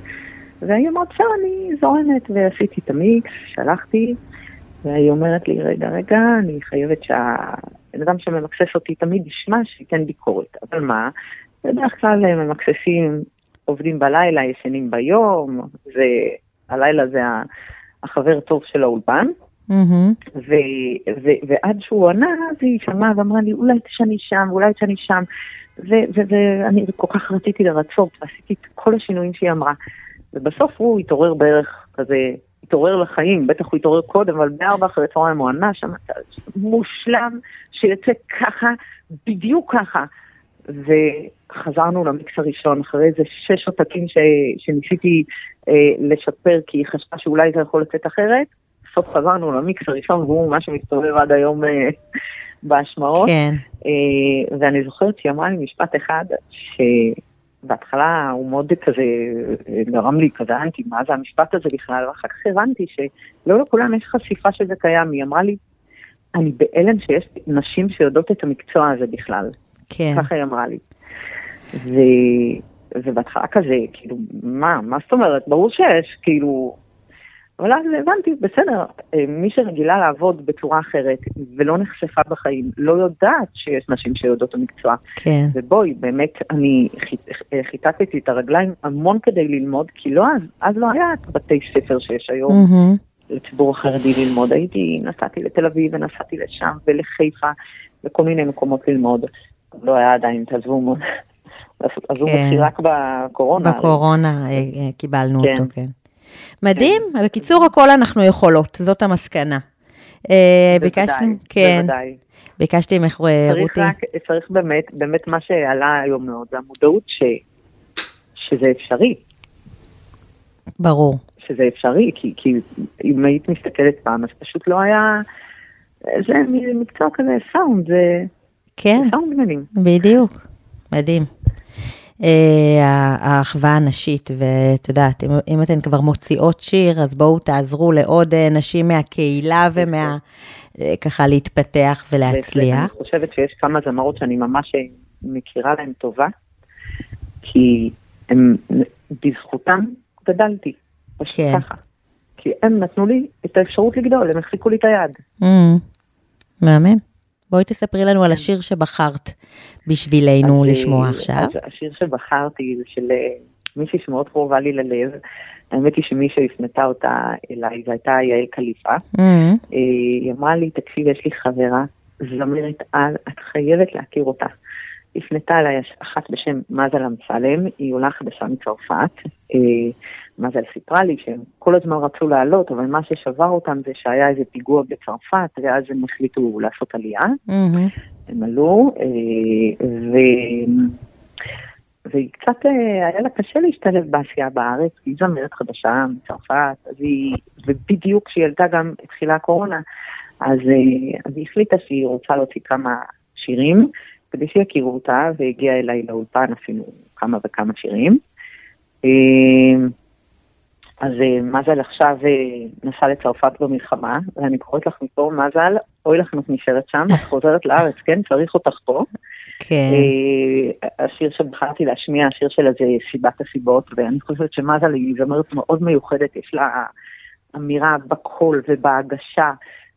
[0.63, 4.15] והיא אמרה, בסדר, אני זורמת, ועשיתי את המיקס, שלחתי,
[4.85, 10.57] והיא אומרת לי, רגע, רגע, אני חייבת שהבן אדם שממקסס אותי תמיד ישמע שייתן ביקורת.
[10.63, 11.09] אבל מה,
[11.65, 13.23] בדרך כלל ממקססים,
[13.65, 15.61] עובדים בלילה, ישנים ביום,
[16.69, 17.21] והלילה זה
[18.03, 19.27] החבר טוב של האולפן.
[19.69, 20.13] מהמם.
[20.35, 24.95] ו- ו- ועד שהוא ענה, אז היא שמעה ואמרה לי, אולי תשני שם, אולי תשני
[24.97, 25.23] שם.
[25.79, 29.73] ו- ו- ואני כל כך רציתי לרצות, ועשיתי את כל השינויים שהיא אמרה.
[30.35, 32.17] ובסוף הוא התעורר בערך כזה,
[32.63, 35.91] התעורר לחיים, בטח הוא התעורר קודם, אבל בארבע אחרי צהריים הוא ענה שם,
[36.57, 37.39] מושלם,
[37.73, 38.69] שיצא ככה,
[39.27, 40.05] בדיוק ככה.
[40.69, 45.25] וחזרנו למיקס הראשון, אחרי איזה שש עותקים ש- שניסיתי
[45.69, 48.47] אה, לשפר, כי היא חשבה שאולי זה יכול לצאת אחרת.
[48.95, 51.89] בסוף חזרנו למיקס הראשון, והוא מה שמסתובב עד היום אה,
[52.63, 53.29] בהשמעות.
[53.29, 53.55] כן.
[53.87, 59.03] אה, ואני זוכרת שהיא אמרה לי משפט אחד, שבהתחלה הוא מאוד כזה,
[59.69, 63.95] אה, גרם לי כזה אנטי, מה זה המשפט הזה בכלל, ואחר כך הבנתי שלא לכולם
[63.95, 65.11] יש חשיפה שזה קיים.
[65.11, 65.57] היא אמרה לי,
[66.35, 69.51] אני בהלם שיש נשים שיודעות את המקצוע הזה בכלל.
[69.89, 70.15] כן.
[70.17, 70.79] ככה היא אמרה לי.
[71.75, 71.99] ו...
[73.05, 75.43] ובהתחלה כזה, כאילו, מה, מה זאת אומרת?
[75.47, 76.84] ברור שיש, כאילו...
[77.61, 81.19] אבל אז הבנתי, בסדר, אה, מי שרגילה לעבוד בצורה אחרת
[81.57, 84.95] ולא נחשפה בחיים, לא יודעת שיש נשים שיודעות את המקצוע.
[85.17, 85.47] כן.
[85.55, 86.89] ובואי, באמת, אני
[87.53, 91.61] אה, חיטטתי את הרגליים המון כדי ללמוד, כי לא אז, אז לא היה את בתי
[91.75, 92.53] ספר שיש היום.
[92.53, 92.97] מהמם.
[93.31, 94.53] לציבור החרדי ללמוד.
[94.53, 97.51] הייתי, נסעתי לתל אביב ונסעתי לשם ולחיפה,
[98.05, 99.25] וכל מיני מקומות ללמוד.
[99.83, 100.97] לא היה עדיין, תעזבו,
[102.09, 102.45] עזבו כן.
[102.45, 103.73] אותי רק בקורונה.
[103.73, 105.53] בקורונה אה, קיבלנו כן.
[105.53, 106.04] אותו, כן.
[106.63, 109.59] מדהים, בקיצור, הכל אנחנו יכולות, זאת המסקנה.
[110.31, 112.17] אה, בוודאי, ביקשנו, כן, בוודאי.
[112.59, 113.81] ביקשתי ממך, אה, רותי.
[113.81, 117.23] רק, צריך באמת, באמת מה שעלה היום מאוד, זה המודעות ש,
[118.35, 119.15] שזה אפשרי,
[120.79, 121.19] ברור.
[121.39, 122.55] שזה אפשרי, כי, כי
[123.05, 125.17] אם היית מסתכלת פעם, אז פשוט לא היה,
[126.27, 126.33] זה
[126.75, 128.23] מקצוע כזה, סאונד, זה
[128.77, 129.65] כן, סאונדמנים.
[129.75, 130.33] בדיוק,
[130.93, 131.23] מדהים.
[132.23, 138.35] אה, האחווה הנשית, ואת יודעת, אם, אם אתן כבר מוציאות שיר, אז בואו תעזרו לעוד
[138.35, 140.19] אה, נשים מהקהילה ומה...
[140.81, 142.93] אה, ככה להתפתח אני ולהצליח.
[142.93, 144.73] חושבת שיש כמה זמרות שאני ממש
[145.23, 146.27] מכירה להן טובה,
[147.43, 147.91] כי
[148.29, 148.57] הם,
[149.11, 149.81] בזכותם
[150.29, 150.73] גדלתי,
[151.17, 151.61] פשוט כן.
[151.61, 151.75] ככה.
[152.37, 155.17] כי הם נתנו לי את האפשרות לגדול, הם החזיקו לי את היד.
[155.43, 155.47] Mm,
[156.61, 157.14] מהמם.
[157.55, 159.31] בואי תספרי לנו על השיר שבחרת
[159.87, 161.37] בשבילנו אז, לשמוע אה, עכשיו.
[161.37, 163.17] אז השיר שבחרתי זה של אה,
[163.77, 165.11] מישהי שמאוד קרובה לי ללב.
[165.71, 168.97] האמת היא שמי שהפנתה אותה אליי, זו הייתה יעל קליפה.
[168.97, 169.79] Mm, אה,
[170.23, 171.85] היא אמרה לי, תקשיב, יש לי חברה,
[172.19, 174.47] זמרת על, את חייבת להכיר אותה.
[175.17, 179.29] הפנתה אליי אחת בשם מזל אמסלם, היא עולה חדשה מצרפת.
[179.55, 179.91] אה,
[180.39, 184.43] מזל סיפרה לי שהם כל הזמן רצו לעלות, אבל מה ששבר אותם זה שהיה איזה
[184.53, 187.21] פיגוע בצרפת, ואז הם החליטו לעשות עלייה.
[188.29, 190.17] הם עלו, אה, ו...
[192.13, 197.35] והיא קצת, אה, היה לה קשה להשתלב בעשייה בארץ, היא זמרת חדשה מצרפת, אז היא,
[197.67, 199.81] ובדיוק כשהיא עלתה גם התחילה הקורונה,
[200.41, 200.59] אז,
[201.27, 202.97] אז היא החליטה שהיא רוצה להוציא כמה
[203.35, 203.91] שירים,
[204.35, 206.85] כדי שיכירו אותה, והגיעה אליי לאולפן, עשינו
[207.17, 208.19] כמה וכמה שירים.
[209.05, 209.87] אה,
[211.01, 216.35] אז אה, מזל עכשיו אה, נסע לצרפת במלחמה, ואני קוראת לך מפה, מזל, אוי לך
[216.35, 218.23] אם את נשארת שם, את חוזרת לארץ, כן?
[218.29, 219.05] צריך אותך פה.
[219.59, 219.91] כן,
[220.99, 226.37] השיר שבחרתי להשמיע, השיר שלה זה סיבת הסיבות, ואני חושבת שמזל היא זמרת מאוד מיוחדת,
[226.37, 226.85] יש לה
[227.57, 229.53] אמירה בקול ובהגשה.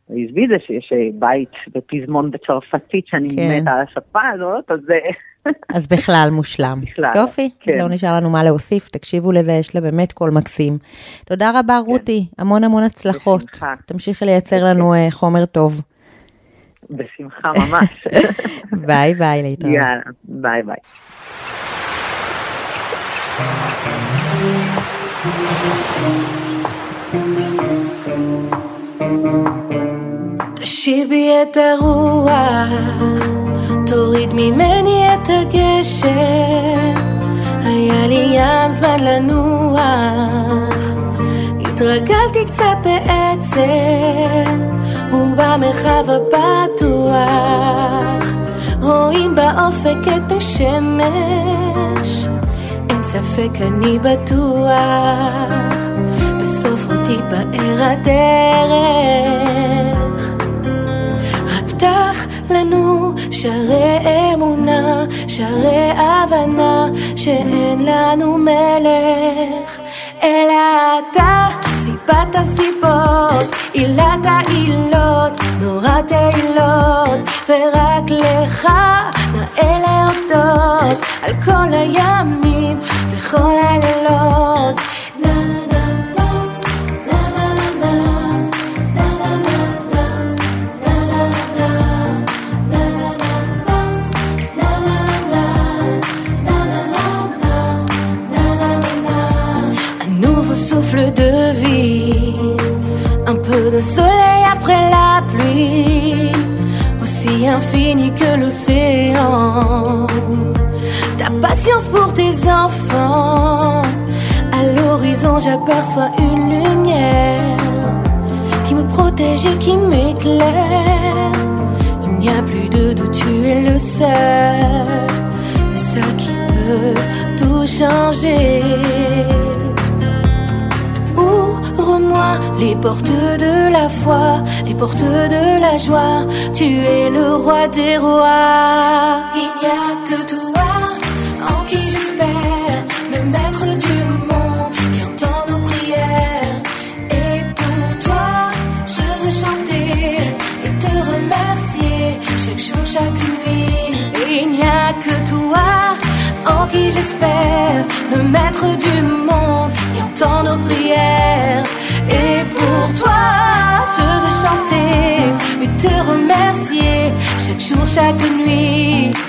[0.09, 3.59] עזבי את זה שיש בית בפזמון בצרפתית שאני כן.
[3.61, 6.81] מתה על השפה הזאת, אז אה, אז בכלל מושלם.
[6.81, 7.79] בכלל, יופי, כן.
[7.79, 10.77] לא נשאר לנו מה להוסיף, תקשיבו לזה, יש לה באמת קול מקסים.
[11.25, 13.43] תודה רבה, רותי, המון המון הצלחות.
[13.43, 13.73] בשמחה.
[13.85, 15.81] תמשיכי לייצר לנו אה, חומר טוב.
[16.89, 18.07] בשמחה ממש.
[18.87, 19.75] ביי ביי, להתראות.
[19.75, 20.77] יאללה, ביי ביי.
[30.79, 32.31] תשיב בי את הרוח,
[33.85, 36.07] תוריד ממני את הגשם.
[37.63, 40.75] היה לי ים זמן לנוח,
[41.61, 44.61] התרגלתי קצת בעצם,
[45.13, 47.17] ובמרחב הבטוח,
[48.81, 52.27] רואים באופק את השמש,
[52.89, 54.69] אין ספק אני בטוח,
[56.41, 58.46] בסוף עוד תתבאר הדרך.
[67.97, 69.79] לנו מלך,
[70.23, 70.53] אלא
[70.99, 71.47] אתה,
[71.83, 78.67] סיבת הסיבות, עילת העילות, נורא תהילות, ורק לך
[79.33, 82.79] נאה להודות על כל הימים
[83.09, 84.81] וכל הלילות.
[103.77, 106.31] De soleil après la pluie,
[106.99, 110.07] aussi infini que l'océan.
[111.19, 113.83] Ta patience pour tes enfants,
[114.57, 117.57] à l'horizon j'aperçois une lumière
[118.65, 121.31] qui me protège et qui m'éclaire.
[122.03, 124.87] Il n'y a plus de doute, tu es le seul,
[125.73, 126.99] le seul qui peut
[127.37, 128.63] tout changer.
[132.59, 133.11] Les portes
[133.45, 134.97] de la foi, les portes
[135.35, 136.25] de la joie.
[136.53, 139.21] Tu es le roi des rois.
[139.35, 140.69] Il n'y a que toi
[141.51, 142.79] en qui j'espère,
[143.13, 143.97] le maître du
[144.29, 146.57] monde qui entend nos prières.
[147.11, 148.27] Et pour toi,
[148.95, 149.87] je veux chanter
[150.65, 153.97] et te remercier chaque jour, chaque nuit.
[154.39, 155.67] Il n'y a que toi
[156.47, 158.96] en qui j'espère, le maître du
[165.87, 169.26] te remercier chaque jour, chaque nuit.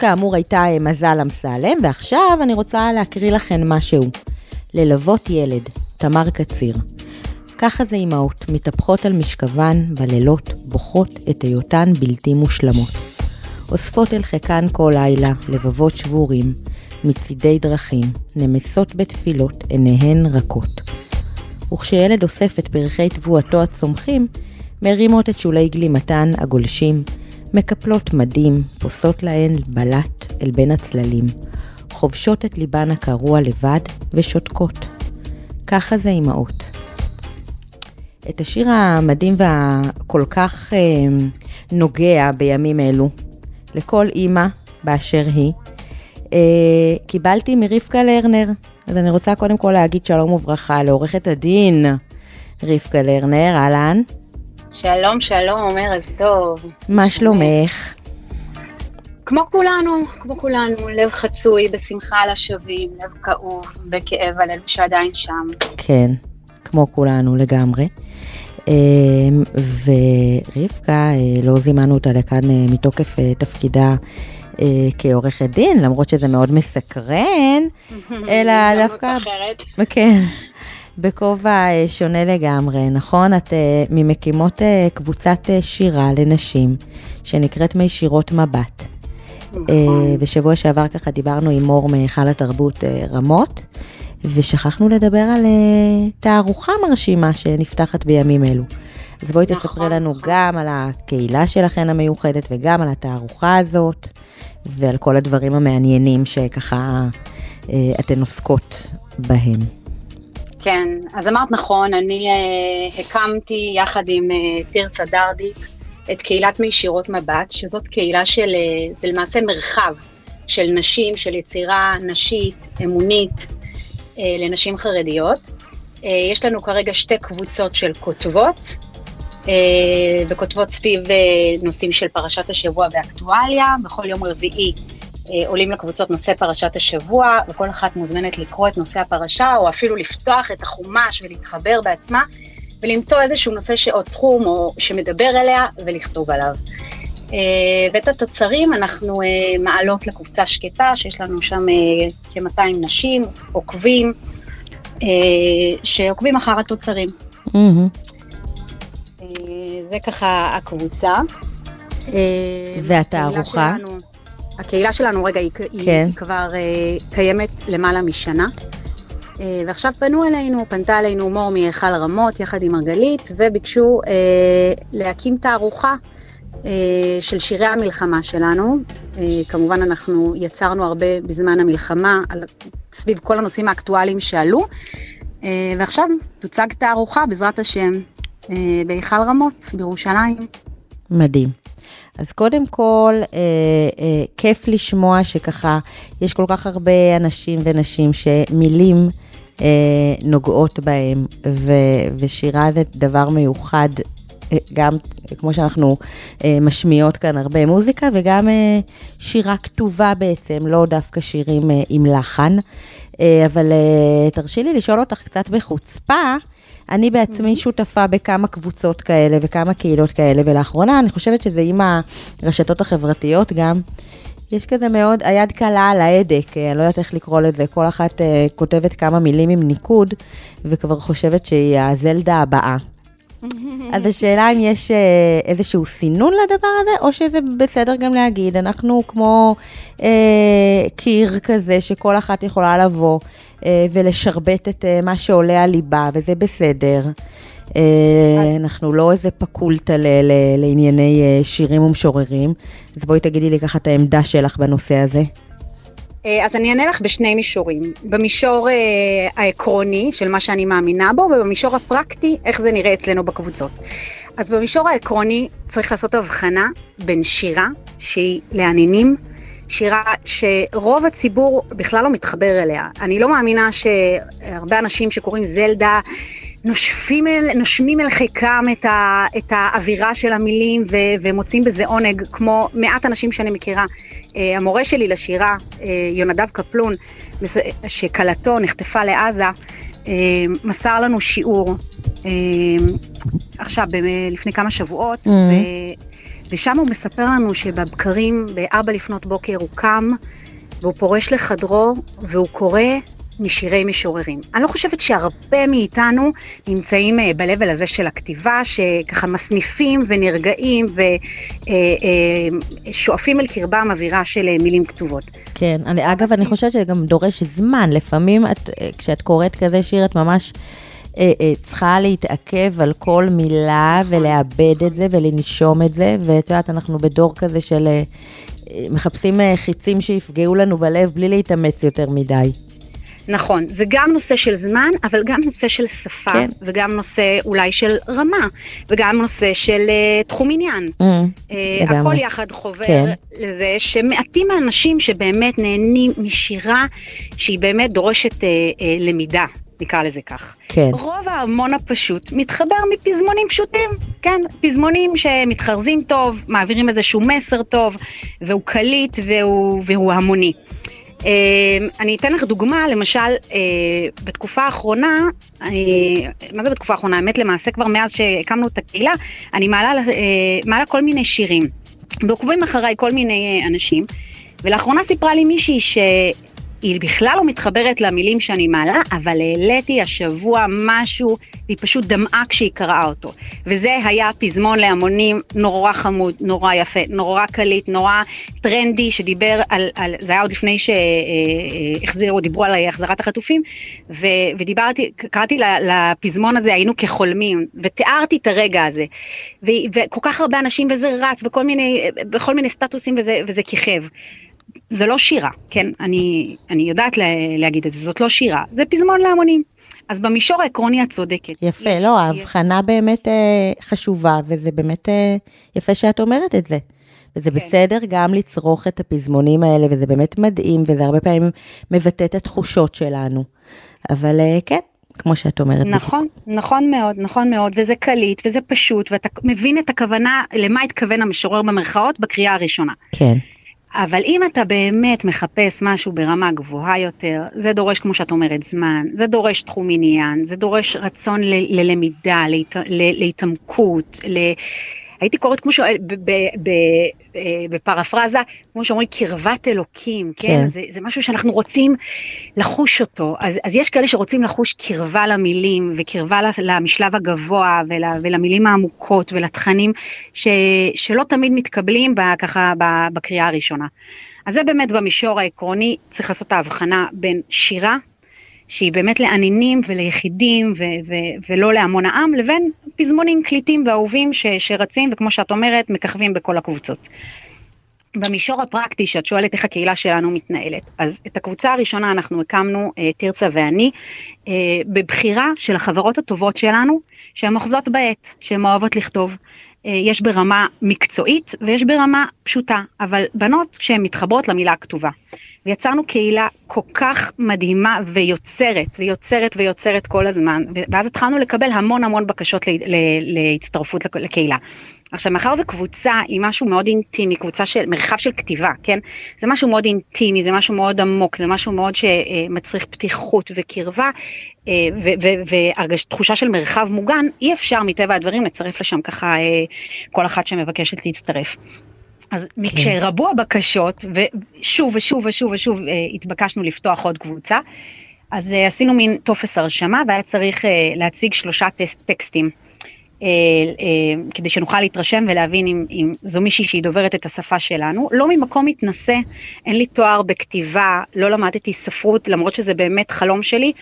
[0.00, 4.02] כאמור הייתה אה, מזל אמסלם, ועכשיו אני רוצה להקריא לכם משהו.
[4.74, 6.76] ללוות ילד, תמר קציר.
[7.58, 12.88] ככה זה אמהות, מתהפכות על משכבן בלילות, בוכות את היותן בלתי מושלמות.
[13.70, 16.54] אוספות אל חיקן כל לילה, לבבות שבורים,
[17.04, 18.04] מצידי דרכים,
[18.36, 20.80] נמסות בתפילות, עיניהן רכות.
[21.72, 24.26] וכשילד אוסף את פרחי תבואתו הצומחים,
[24.82, 27.02] מרימות את שולי גלימתן הגולשים,
[27.54, 31.26] מקפלות מדים, פוסות להן בלט אל בין הצללים,
[31.92, 33.80] חובשות את ליבן הקרוע לבד
[34.14, 34.88] ושותקות.
[35.66, 36.64] ככה זה אימהות.
[38.28, 40.78] את השיר המדהים והכל כך אה,
[41.72, 43.10] נוגע בימים אלו,
[43.74, 44.46] לכל אימא
[44.84, 45.52] באשר היא,
[46.32, 48.48] אה, קיבלתי מרבקה לרנר.
[48.86, 51.86] אז אני רוצה קודם כל להגיד שלום וברכה לעורכת הדין
[52.62, 54.02] רבקה לרנר, אהלן.
[54.72, 56.60] שלום, שלום, ערב טוב.
[56.88, 57.94] מה שלומך?
[59.26, 65.46] כמו כולנו, כמו כולנו, לב חצוי, בשמחה על השבים, לב כאוב, בכאב הלב שעדיין שם.
[65.76, 66.10] כן,
[66.64, 67.88] כמו כולנו לגמרי.
[68.68, 69.42] אמ,
[69.84, 73.94] ורבקה, אה, לא זימנו אותה לכאן אה, מתוקף אה, תפקידה
[74.98, 77.62] כעורכת דין, למרות שזה מאוד מסקרן,
[78.28, 79.16] אלא דווקא...
[79.90, 80.22] כן.
[81.00, 83.34] בכובע שונה לגמרי, נכון?
[83.34, 83.52] את
[83.90, 84.62] ממקימות
[84.94, 86.76] קבוצת שירה לנשים,
[87.24, 88.82] שנקראת מישירות מבט.
[89.52, 90.18] נכון.
[90.18, 93.60] בשבוע שעבר ככה דיברנו עם מור מהיכל התרבות רמות,
[94.24, 95.46] ושכחנו לדבר על
[96.20, 98.62] תערוכה מרשימה שנפתחת בימים אלו.
[99.22, 100.22] אז בואי נכון, תספרי לנו נכון.
[100.26, 104.08] גם על הקהילה שלכן המיוחדת וגם על התערוכה הזאת,
[104.66, 107.08] ועל כל הדברים המעניינים שככה
[108.00, 109.79] אתן עוסקות בהם.
[110.60, 115.56] כן, אז אמרת נכון, אני uh, הקמתי יחד עם uh, תרצה דרדיק
[116.12, 119.94] את קהילת מישירות מבט, שזאת קהילה של, uh, זה למעשה מרחב
[120.50, 123.46] של נשים, של יצירה נשית, אמונית,
[124.18, 125.50] אה, לנשים חרדיות.
[126.04, 128.76] אה, יש לנו כרגע שתי קבוצות של כותבות,
[129.48, 129.54] אה,
[130.28, 131.02] וכותבות סביב
[131.62, 133.66] נושאים של פרשת השבוע ואקטואליה.
[133.84, 134.72] בכל יום רביעי
[135.46, 140.50] עולים לקבוצות נושא פרשת השבוע, וכל אחת מוזמנת לקרוא את נושא הפרשה, או אפילו לפתוח
[140.50, 142.22] את החומש ולהתחבר בעצמה,
[142.82, 146.54] ולמצוא איזשהו נושא או תחום או שמדבר אליה ולכתוב עליו.
[147.92, 149.20] ואת התוצרים אנחנו
[149.60, 151.66] מעלות לקבוצה שקטה, שיש לנו שם
[152.30, 154.12] כ-200 נשים, עוקבים,
[155.82, 157.08] שעוקבים אחר התוצרים.
[159.80, 161.14] זה ככה הקבוצה.
[162.82, 163.76] והתערוכה?
[164.60, 166.04] הקהילה שלנו, רגע, היא, כן.
[166.06, 168.46] היא כבר uh, קיימת למעלה משנה.
[169.34, 174.08] Uh, ועכשיו פנו אלינו, פנתה אלינו מור מהיכל רמות יחד עם מרגלית, וביקשו uh,
[174.92, 175.94] להקים תערוכה
[176.64, 178.78] אה, של שירי המלחמה שלנו.
[179.18, 182.20] אה, כמובן אנחנו יצרנו הרבה בזמן המלחמה,
[182.92, 184.66] סביב כל הנושאים האקטואליים שעלו,
[185.44, 186.08] אה, ועכשיו
[186.38, 187.92] תוצג תערוכה בעזרת השם
[188.86, 190.38] בהיכל רמות בירושלים.
[191.10, 191.48] מדהים.
[192.20, 193.38] אז קודם כל, אה,
[193.98, 195.78] אה, כיף לשמוע שככה
[196.20, 199.08] יש כל כך הרבה אנשים ונשים שמילים
[199.60, 199.66] אה,
[200.24, 201.72] נוגעות בהם, ו,
[202.18, 203.88] ושירה זה דבר מיוחד
[204.72, 204.92] גם
[205.38, 205.96] כמו שאנחנו
[206.44, 208.80] אה, משמיעות כאן הרבה מוזיקה, וגם אה,
[209.18, 212.56] שירה כתובה בעצם, לא דווקא שירים אה, עם לחן.
[213.46, 213.72] אבל
[214.32, 216.34] תרשי לי לשאול אותך קצת בחוצפה.
[216.90, 221.80] אני בעצמי שותפה בכמה קבוצות כאלה וכמה קהילות כאלה, ולאחרונה אני חושבת שזה עם
[222.42, 223.80] הרשתות החברתיות גם.
[224.52, 228.20] יש כזה מאוד, היד קלה על ההדק, אני לא יודעת איך לקרוא לזה, כל אחת
[228.54, 230.14] כותבת כמה מילים עם ניקוד,
[230.64, 232.76] וכבר חושבת שהיא הזלדה הבאה.
[233.92, 234.96] אז השאלה אם יש אה,
[235.44, 239.56] איזשהו סינון לדבר הזה, או שזה בסדר גם להגיד, אנחנו כמו
[240.02, 240.08] אה,
[240.96, 243.20] קיר כזה שכל אחת יכולה לבוא
[243.66, 247.04] אה, ולשרבט את אה, מה שעולה על ליבה, וזה בסדר.
[247.76, 247.82] אה,
[248.56, 252.54] אנחנו לא איזה פקולטה ל- ל- לענייני אה, שירים ומשוררים,
[252.96, 255.22] אז בואי תגידי לי ככה את העמדה שלך בנושא הזה.
[256.26, 257.82] אה, אז אני אענה לך בשני מישורים.
[258.02, 258.74] במישור אה,
[259.36, 263.70] העקרוני של מה שאני מאמינה בו, ובמישור הפרקטי, איך זה נראה אצלנו בקבוצות.
[264.36, 266.68] אז במישור העקרוני צריך לעשות הבחנה
[266.98, 267.68] בין שירה,
[267.98, 269.16] שהיא לעניינים,
[269.68, 272.88] שירה שרוב הציבור בכלל לא מתחבר אליה.
[273.00, 276.00] אני לא מאמינה שהרבה אנשים שקוראים זלדה
[276.64, 282.22] נושפים אל, נושמים אל חיקם את, ה, את האווירה של המילים ו, ומוצאים בזה עונג,
[282.32, 283.84] כמו מעט אנשים שאני מכירה.
[284.28, 285.82] Uh, המורה שלי לשירה, uh,
[286.12, 286.94] יונדב קפלון,
[287.86, 289.44] שכלתו נחטפה לעזה,
[290.04, 290.08] uh,
[290.64, 291.76] מסר לנו שיעור
[292.16, 292.24] uh,
[293.58, 293.96] עכשיו, ב-
[294.30, 295.30] לפני כמה שבועות, Mhm.
[295.30, 295.52] ו,
[296.50, 300.08] ושם הוא מספר לנו שבבקרים, בארבע לפנות בוקר, הוא קם
[300.80, 302.80] והוא פורש לחדרו והוא קורא
[303.40, 304.40] משירי משוררים.
[304.54, 306.32] אני לא חושבת שהרבה מאיתנו
[306.68, 310.86] נמצאים אה, ב-level הזה של הכתיבה, שככה מסניפים ונרגעים
[312.86, 315.24] ושואפים אל קרבם אווירה של אה, מילים כתובות.
[315.54, 317.90] כן, אני, אגב, אני חושבת שזה גם דורש זמן.
[317.92, 320.52] לפעמים את, אה, כשאת קוראת כזה שיר, את ממש
[321.18, 326.70] אה, אה, צריכה להתעכב על כל מילה ולאבד את זה ולנשום את זה, ואת יודעת,
[326.70, 328.02] אנחנו בדור כזה של אה,
[328.70, 332.52] אה, מחפשים אה, חיצים שיפגעו לנו בלב בלי להתאמץ יותר מדי.
[333.30, 336.50] נכון, זה גם נושא של זמן, אבל גם נושא של שפה, כן.
[336.62, 338.46] וגם נושא אולי של רמה,
[338.88, 340.88] וגם נושא של uh, תחום עניין.
[341.02, 341.04] Mm,
[341.48, 341.52] Uh,
[341.82, 341.98] לגמרי.
[341.98, 343.10] הכל יחד חובר כן.
[343.40, 346.86] לזה שמעטים מהאנשים שבאמת נהנים משירה
[347.36, 349.46] שהיא באמת דורשת uh, uh, למידה,
[349.80, 350.56] נקרא לזה כך.
[350.68, 350.90] כן.
[350.92, 353.90] רוב ההמון הפשוט מתחבר מפזמונים פשוטים,
[354.22, 357.96] כן, פזמונים שמתחרזים טוב, מעבירים איזשהו מסר טוב,
[358.40, 360.52] והוא קליט והוא, והוא המוני.
[361.26, 363.20] אה, אני אתן לך דוגמה, למשל,
[363.52, 363.58] אה,
[364.24, 365.26] בתקופה האחרונה,
[365.62, 365.68] אה,
[366.52, 367.16] מה זה בתקופה האחרונה?
[367.16, 369.12] האמת למעשה כבר מאז שהקמנו את הקהילה,
[369.54, 371.68] אני מעלה, אה, מעלה כל מיני שירים,
[372.28, 374.04] ועוקבים אחריי כל מיני אנשים,
[374.62, 375.80] ולאחרונה סיפרה לי מישהי
[376.80, 382.70] שהיא בכלל לא מתחברת למילים שאני מעלה, אבל העליתי השבוע משהו, והיא פשוט דמעה כשהיא
[382.74, 383.32] קראה אותו.
[383.66, 388.22] וזה היה פזמון להמונים נורא חמוד, נורא יפה, נורא קליט, נורא
[388.60, 393.62] טרנדי, שדיבר על, על זה היה עוד לפני שהחזירו, דיברו על החזרת החטופים,
[394.10, 394.26] ו,
[394.58, 399.04] ודיברתי, קראתי לפזמון הזה, היינו כחולמים, ותיארתי את הרגע הזה.
[399.62, 404.04] ו, וכל כך הרבה אנשים, וזה רץ, וכל מיני, בכל מיני סטטוסים, וזה, וזה כיכב.
[404.90, 405.86] זה לא שירה, כן?
[406.00, 407.24] אני, אני יודעת לה,
[407.58, 409.62] להגיד את זה, זאת לא שירה, זה פזמון להמונים.
[410.08, 411.62] אז במישור העקרוני את צודקת.
[411.62, 413.32] יפה, יש- לא, ההבחנה באמת אה,
[413.82, 415.36] חשובה, וזה באמת אה,
[415.76, 416.78] יפה שאת אומרת את זה.
[417.36, 417.56] וזה כן.
[417.56, 421.50] בסדר גם לצרוך את הפזמונים האלה, וזה באמת מדהים, וזה הרבה פעמים
[421.90, 423.44] מבטא את התחושות שלנו.
[424.10, 424.78] אבל אה, כן,
[425.18, 425.80] כמו שאת אומרת.
[425.80, 425.94] בדיוק.
[425.94, 431.22] נכון, נכון מאוד, נכון מאוד, וזה קליט, וזה פשוט, ואתה מבין את הכוונה, למה התכוון
[431.22, 432.92] המשורר במרכאות בקריאה הראשונה.
[433.12, 433.34] כן,
[433.94, 439.06] אבל אם אתה באמת מחפש משהו ברמה גבוהה יותר, זה דורש, כמו שאת אומרת, זמן,
[439.14, 444.38] זה דורש תחום עניין, זה דורש רצון ללמידה, להת- להתעמקות, ל...
[445.20, 445.80] הייתי קוראת כמו ש...
[445.80, 448.38] ב- ב- ב- אה, בפרפרזה,
[448.72, 450.48] כמו שאומרים, קרבת אלוקים, כן?
[450.48, 450.68] כן.
[450.68, 451.96] זה, זה משהו שאנחנו רוצים
[452.56, 453.36] לחוש אותו.
[453.40, 459.92] אז, אז יש כאלה שרוצים לחוש קרבה למילים, וקרבה למשלב הגבוה, ול, ולמילים העמוקות, ולתכנים
[460.32, 460.48] ש,
[460.94, 463.86] שלא תמיד מתקבלים ב, ככה ב, בקריאה הראשונה.
[464.46, 467.96] אז זה באמת במישור העקרוני, צריך לעשות את ההבחנה בין שירה,
[468.70, 475.10] שהיא באמת לעניינים וליחידים ו- ו- ולא להמון העם, לבין פזמונים קליטים ואהובים ש- שרצים,
[475.12, 477.08] וכמו שאת אומרת, מככבים בכל הקבוצות.
[478.16, 483.10] במישור הפרקטי, שאת שואלת איך הקהילה שלנו מתנהלת, אז את הקבוצה הראשונה אנחנו הקמנו, אה,
[483.16, 483.90] תרצה ואני,
[484.48, 484.52] אה,
[484.86, 487.00] בבחירה של החברות הטובות שלנו,
[487.34, 489.36] שהן אוחזות בעט, שהן אוהבות לכתוב.
[489.86, 495.10] אה, יש ברמה מקצועית ויש ברמה פשוטה, אבל בנות שהן מתחברות למילה הכתובה.
[495.66, 502.26] ויצרנו קהילה כל כך מדהימה ויוצרת, ויוצרת ויוצרת כל הזמן, ואז התחלנו לקבל המון המון
[502.26, 502.64] בקשות
[503.26, 504.56] להצטרפות לק- לקהילה.
[505.12, 508.98] עכשיו, מאחר וקבוצה היא משהו מאוד אינטימי, קבוצה של מרחב של כתיבה, כן?
[509.40, 514.10] זה משהו מאוד אינטימי, זה משהו מאוד עמוק, זה משהו מאוד שמצריך פתיחות וקרבה,
[515.90, 519.64] ותחושה של מרחב מוגן, אי אפשר מטבע הדברים לצרף לשם ככה אה,
[520.12, 521.56] כל אחת שמבקשת להצטרף.
[522.30, 522.68] אז כן.
[522.76, 527.58] כשרבו הבקשות, ושוב ושוב ושוב ושוב אה, התבקשנו לפתוח עוד קבוצה,
[528.30, 532.50] אז אה, עשינו מין טופס הרשמה והיה צריך אה, להציג שלושה טס- טקסטים.
[533.22, 533.28] אה,
[533.80, 538.08] אה, כדי שנוכל להתרשם ולהבין אם, אם זו מישהי שהיא דוברת את השפה שלנו.
[538.12, 539.16] לא ממקום מתנשא,
[539.66, 543.72] אין לי תואר בכתיבה, לא למדתי ספרות, למרות שזה באמת חלום שלי.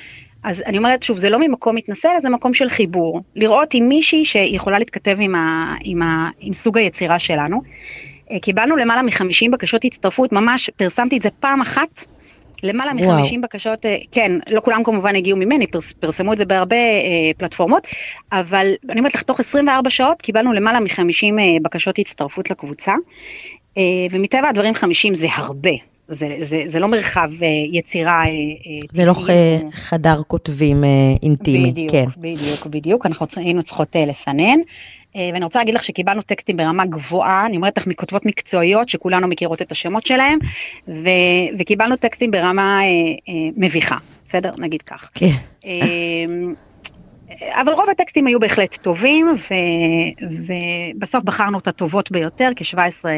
[0.43, 3.21] אז אני אומרת שוב, זה לא ממקום מתנשא, אלא זה מקום של חיבור.
[3.37, 7.63] לראות עם מישהי שיכולה להתכתב עם, ה, עם, ה, עם סוג היצירה שלנו.
[8.31, 12.05] אה, קיבלנו למעלה מ-50 בקשות הצטרפות, ממש פרסמתי את זה פעם אחת.
[12.63, 16.77] למעלה מ-50 בקשות, אה, כן, לא כולם כמובן הגיעו ממני, פרס, פרסמו את זה בהרבה
[16.77, 17.87] אה, פלטפורמות,
[18.33, 22.93] אבל אני אומרת לך, תוך 24 שעות קיבלנו למעלה מ-50 אה, בקשות הצטרפות לקבוצה,
[23.79, 25.71] אה, ומטבע הדברים 50 זה הרבה,
[26.09, 28.25] זה, זה, זה לא מרחב אה, יצירה.
[28.25, 28.31] אה,
[28.93, 29.15] זה לא
[29.73, 30.89] חדר כותבים אה,
[31.23, 32.05] אינטימי, בדיוק, כן.
[32.17, 34.59] בדיוק, בדיוק, אנחנו היינו צריכות אה, לסנן.
[35.19, 39.29] אה, ואני רוצה להגיד לך שקיבלנו טקסטים ברמה גבוהה, אני אומרת לך מכותבות מקצועיות שכולנו
[39.29, 40.39] מכירות את השמות שלהם,
[40.89, 42.87] ו- וקיבלנו טקסטים ברמה אה,
[43.29, 43.97] אה, מביכה,
[44.27, 44.51] בסדר?
[44.59, 45.11] נגיד כך.
[45.15, 45.27] כן.
[45.67, 45.71] אה,
[47.53, 49.55] אבל רוב הטקסטים היו בהחלט טובים, ו,
[50.31, 53.13] ובסוף בחרנו את הטובות ביותר, כ-17 אה,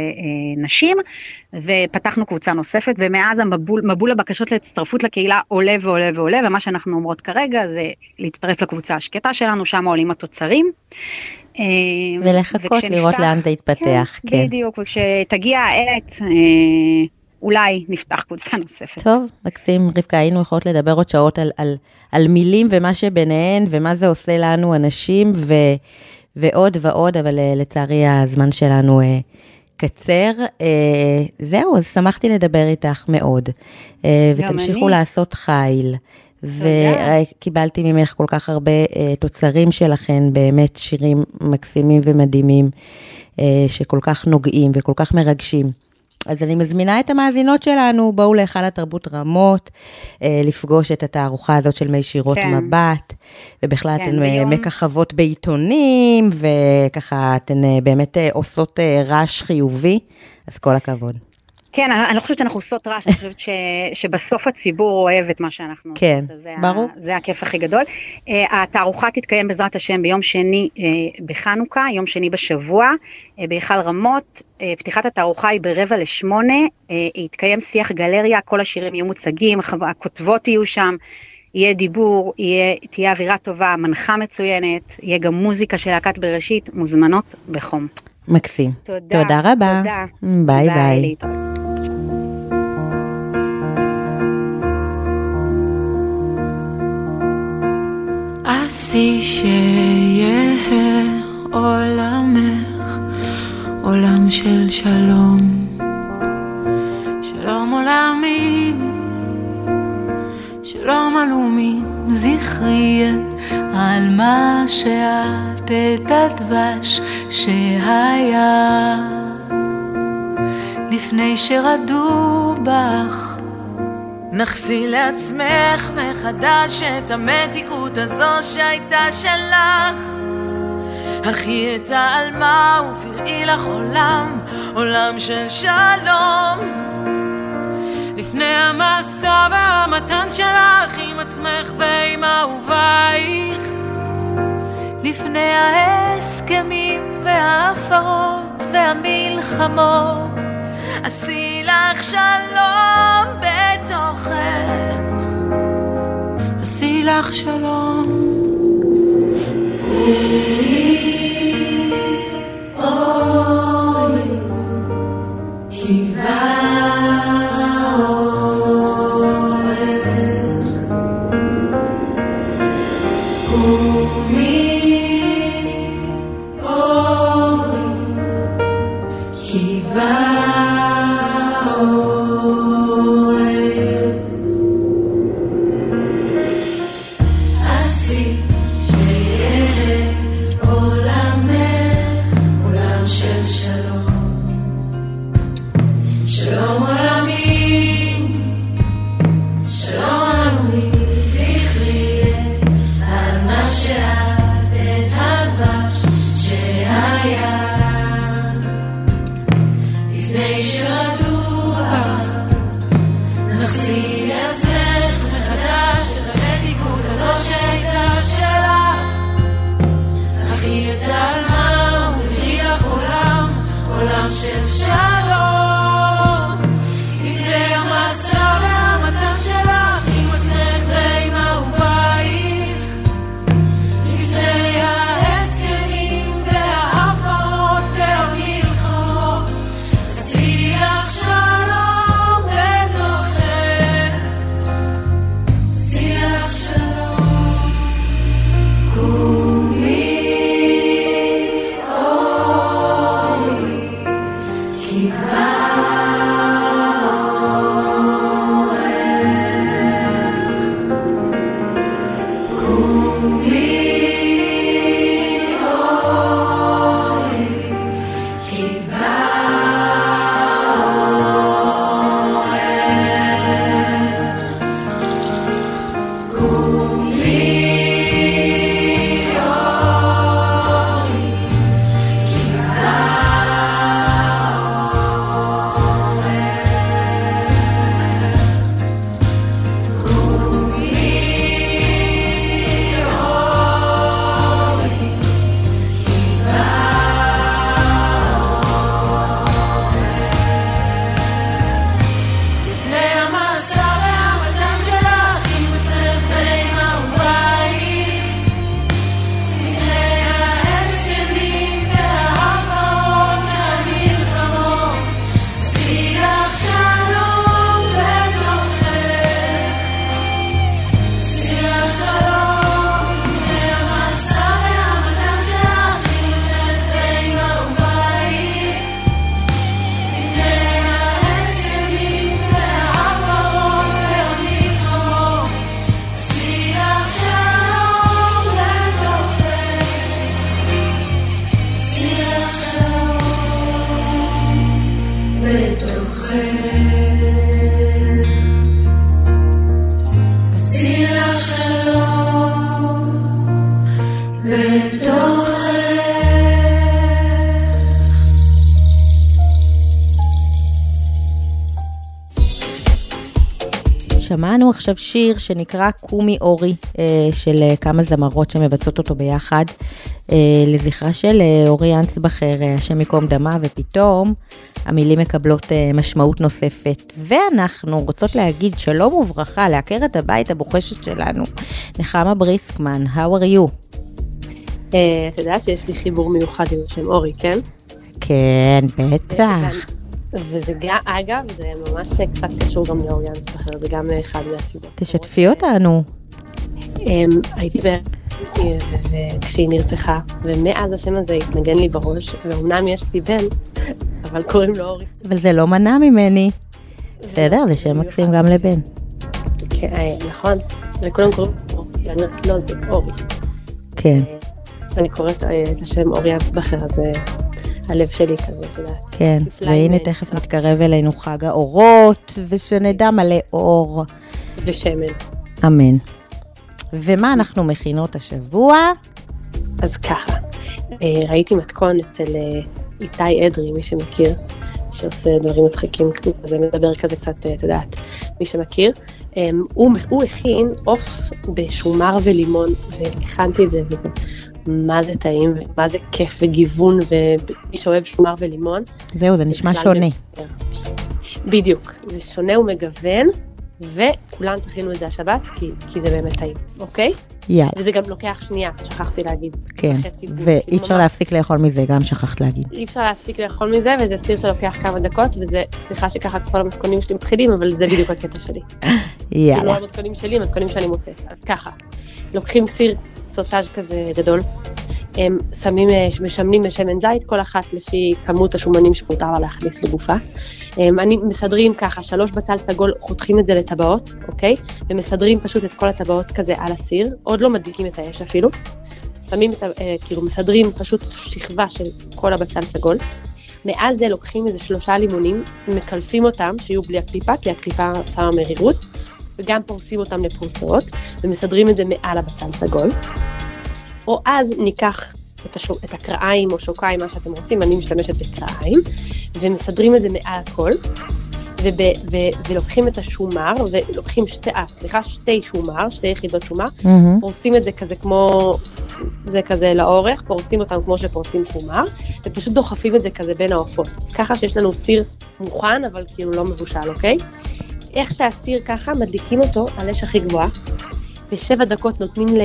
[0.57, 0.97] נשים,
[1.55, 7.21] ופתחנו קבוצה נוספת, ומאז המבול, מבול הבקשות להצטרפות לקהילה עולה ועולה ועולה, ומה שאנחנו אומרות
[7.21, 10.73] כרגע זה להצטרף לקבוצה השקטה שלנו, שם עולים התוצרים.
[11.61, 11.67] אה,
[12.23, 14.29] ולחכות וכשנפתח, לראות לאן זה יתפתח, כן.
[14.29, 14.47] כן.
[14.47, 16.27] בדיוק, וכשתגיע העת, אה,
[17.43, 19.03] אולי נפתח קבוצה נוספת.
[19.03, 21.75] טוב, מקסים, רבקה, היינו יכולות לדבר עוד שעות על, על,
[22.13, 25.55] על מילים ומה שביניהן, ומה זה עושה לנו אנשים, ו,
[26.37, 29.01] ועוד ועוד, אבל אה, לצערי הזמן שלנו
[29.77, 30.33] קצר.
[31.39, 33.49] זהו, אז שמחתי לדבר איתך מאוד.
[34.37, 34.91] ותמשיכו אני.
[34.91, 35.95] לעשות חיל.
[36.43, 42.71] וקיבלתי ממך כל כך הרבה uh, תוצרים שלכן, באמת שירים מקסימים ומדהימים,
[43.37, 45.71] uh, שכל כך נוגעים וכל כך מרגשים.
[46.27, 49.71] אז אני מזמינה את המאזינות שלנו, בואו להיכל התרבות רמות,
[50.15, 52.55] uh, לפגוש את התערוכה הזאת של מי שירות כן.
[52.55, 53.13] מבט,
[53.63, 54.51] ובכלל כן, אתן ביום...
[54.51, 59.99] מככבות בעיתונים, וככה אתן uh, באמת uh, עושות uh, רעש חיובי,
[60.47, 61.30] אז כל הכבוד.
[61.73, 63.49] כן, אני לא חושבת שאנחנו עושות רעש, אני חושבת ש,
[63.95, 66.45] שבסוף הציבור אוהב את מה שאנחנו כן, עושות.
[66.45, 66.89] כן, ברור.
[66.97, 67.83] ה, זה הכיף הכי גדול.
[67.83, 70.81] Uh, התערוכה תתקיים בעזרת השם ביום שני uh,
[71.25, 74.43] בחנוכה, יום שני בשבוע, uh, בהיכל רמות.
[74.59, 79.59] Uh, פתיחת התערוכה היא ברבע לשמונה, uh, יתקיים שיח גלריה, כל השירים יהיו מוצגים,
[79.91, 80.97] הכותבות יהיו שם.
[81.55, 87.35] יהיה כיבוד, יהיה, תהיה אווירה טובה, מנחה מצוינת, יהיה גם מוזיקה של להקת בראשית, מוזמנות
[87.51, 87.87] בחום.
[88.29, 88.71] מקסים.
[88.83, 89.23] תודה.
[89.23, 89.83] תודה רבה.
[89.83, 90.05] תודה.
[90.23, 91.17] ביי ביי.
[91.21, 91.50] ביי.
[98.51, 100.55] עשי שיהיה
[101.53, 102.99] עולמך
[103.83, 105.41] עולם של שלום,
[107.23, 109.03] שלום עולמים,
[110.63, 113.35] שלום עלומים, זכרי את
[113.75, 118.97] על מה שאת את הדבש שהיה.
[120.91, 123.30] לפני שרדו בך
[124.33, 130.01] נחסי לעצמך מחדש את המתיקות הזו שהייתה שלך.
[131.31, 134.41] אחי את העלמה ופראי לך עולם,
[134.75, 136.59] עולם של שלום.
[138.17, 143.63] לפני המסע והמתן שלך עם עצמך ועם אהובייך.
[145.03, 150.31] לפני ההסכמים וההפרות והמלחמות.
[151.05, 153.40] עשי לך שלום
[154.21, 154.31] בתוכך,
[156.61, 158.30] עשי לך שלום.
[364.71, 369.65] שמענו עכשיו שיר שנקרא קומי אורי, אה, של אה, כמה זמרות שמבצעות אותו ביחד,
[370.33, 374.35] אה, לזכרה של אורי אנסבכר, השם ייקום דמה, ופתאום
[374.85, 377.13] המילים מקבלות משמעות נוספת.
[377.17, 381.45] ואנחנו רוצות להגיד שלום וברכה לעקרת הבית הבוחשת שלנו,
[381.99, 383.71] נחמה בריסקמן, how are you?
[384.89, 387.59] את יודעת שיש לי חיבור מיוחד עם השם אורי, כן?
[388.21, 390.00] כן, בטח.
[390.35, 394.91] וזה גם, אגב, זה ממש קצת קשור גם לאורי אנסבכר, זה גם אחד מהסיבות.
[394.95, 396.03] תשתפי אותנו.
[397.01, 398.03] אמ, הייתי בערך
[399.41, 403.45] כשהיא נרצחה, ומאז השם הזה התנגן לי בראש, ואומנם יש לי בן,
[404.25, 405.05] אבל קוראים לו אורי.
[405.29, 406.51] אבל זה לא מנע ממני.
[407.23, 408.81] בסדר, זה שם מקסים גם לבן.
[409.71, 410.59] כן, אה, נכון,
[411.03, 412.15] לכולם קוראים אורי,
[412.47, 413.13] לא, זה אורי.
[413.97, 414.23] כן,
[414.97, 417.13] אני קוראת אה, את השם אורי אנסבכר, אז אה,
[417.91, 418.95] הלב שלי כזה, את יודעת.
[419.13, 419.43] כן.
[419.61, 424.05] והנה תכף מתקרב אלינו חג האורות, ושנדע מלא אור.
[424.65, 425.13] ושמן.
[425.67, 425.97] אמן.
[426.93, 428.77] ומה אנחנו מכינות השבוע?
[429.83, 430.33] אז ככה,
[431.03, 432.61] אה, ראיתי מתכון אצל אה,
[433.01, 434.35] איתי אדרי, מי שמכיר,
[434.93, 436.11] שעושה דברים מצחיקים,
[436.43, 437.97] כזה מדבר כזה קצת, אה, את יודעת,
[438.41, 438.93] מי שמכיר.
[439.75, 442.69] הוא, הוא הכין עוף בשומר ולימון,
[442.99, 444.09] והכנתי את זה, וזה
[444.67, 448.83] מה זה טעים, ומה זה כיף וגיוון, ומי שאוהב שומר ולימון.
[449.15, 450.07] זהו, זה נשמע שונה.
[450.37, 450.43] זה-
[451.47, 453.27] בדיוק, זה שונה ומגוון,
[453.81, 457.13] וכולן תכינו את זה השבת, כי, כי זה באמת טעים, אוקיי?
[457.49, 459.57] יאללה, וזה גם לוקח שנייה, שכחתי להגיד.
[459.77, 459.97] כן.
[460.37, 462.65] ואי אפשר ממש- להפסיק לאכול מזה, גם שכחת להגיד.
[462.73, 467.01] אי אפשר להספיק לאכול מזה, וזה סיר שלוקח כמה דקות, וזה, סליחה שככה כל המתכונים
[467.01, 468.61] שלי מתחילים, אבל זה בדיוק הקטע שלי.
[468.81, 468.95] כאילו
[469.31, 469.77] לא יאללה.
[469.77, 471.21] המתכונים שלי, המתכונים שאני מוצאת.
[471.29, 471.71] אז ככה,
[472.35, 472.95] לוקחים סיר
[473.35, 474.41] סוטאז' כזה גדול,
[475.15, 480.15] הם שמים, אה, משמנים בשמן זית, כל אחת לפי כמות השומנים שמותר לה להכניס לגופה.
[480.77, 484.55] הם, אני מסדרים ככה, שלוש בצל סגול, חותכים את זה לטבעות, אוקיי?
[484.91, 488.49] ומסדרים פשוט את כל הטבעות כזה על הסיר, עוד לא מדליקים את האש אפילו.
[489.31, 489.67] שמים את ה...
[489.67, 492.97] אה, כאילו מסדרים פשוט שכבה של כל הבצל סגול.
[493.65, 498.77] מעל זה לוקחים איזה שלושה לימונים, מקלפים אותם, שיהיו בלי הקליפה, כי הקליפה שמה מרירות,
[499.41, 500.85] וגם פורסים אותם לפרוסות,
[501.25, 502.89] ומסדרים את זה מעל הבצל סגול.
[504.09, 505.15] או אז ניקח
[505.47, 508.81] את, השו, את הקרעיים או שוקיים, מה שאתם רוצים, אני משתמשת בקרעיים,
[509.41, 510.73] ומסדרים את זה מעל הכל,
[511.63, 511.81] וב,
[512.11, 512.17] ו,
[512.49, 517.21] ולוקחים את השומר, ולוקחים שתי, אה, סליחה, שתי שומר, שתי יחידות שומר, מהמם.
[517.21, 518.57] פורסים את זה כזה כמו,
[519.25, 521.85] זה כזה לאורך, פורסים אותם כמו שפורסים שומר,
[522.27, 523.89] ופשוט דוחפים את זה כזה בין העופות.
[523.97, 525.05] אז ככה שיש לנו סיר
[525.41, 527.17] מוכן, אבל כאילו לא מבושל, אוקיי?
[527.95, 530.49] איך שהסיר ככה, מדליקים אותו על אש הכי גבוהה,
[531.33, 532.41] ושבע דקות נותנים ל-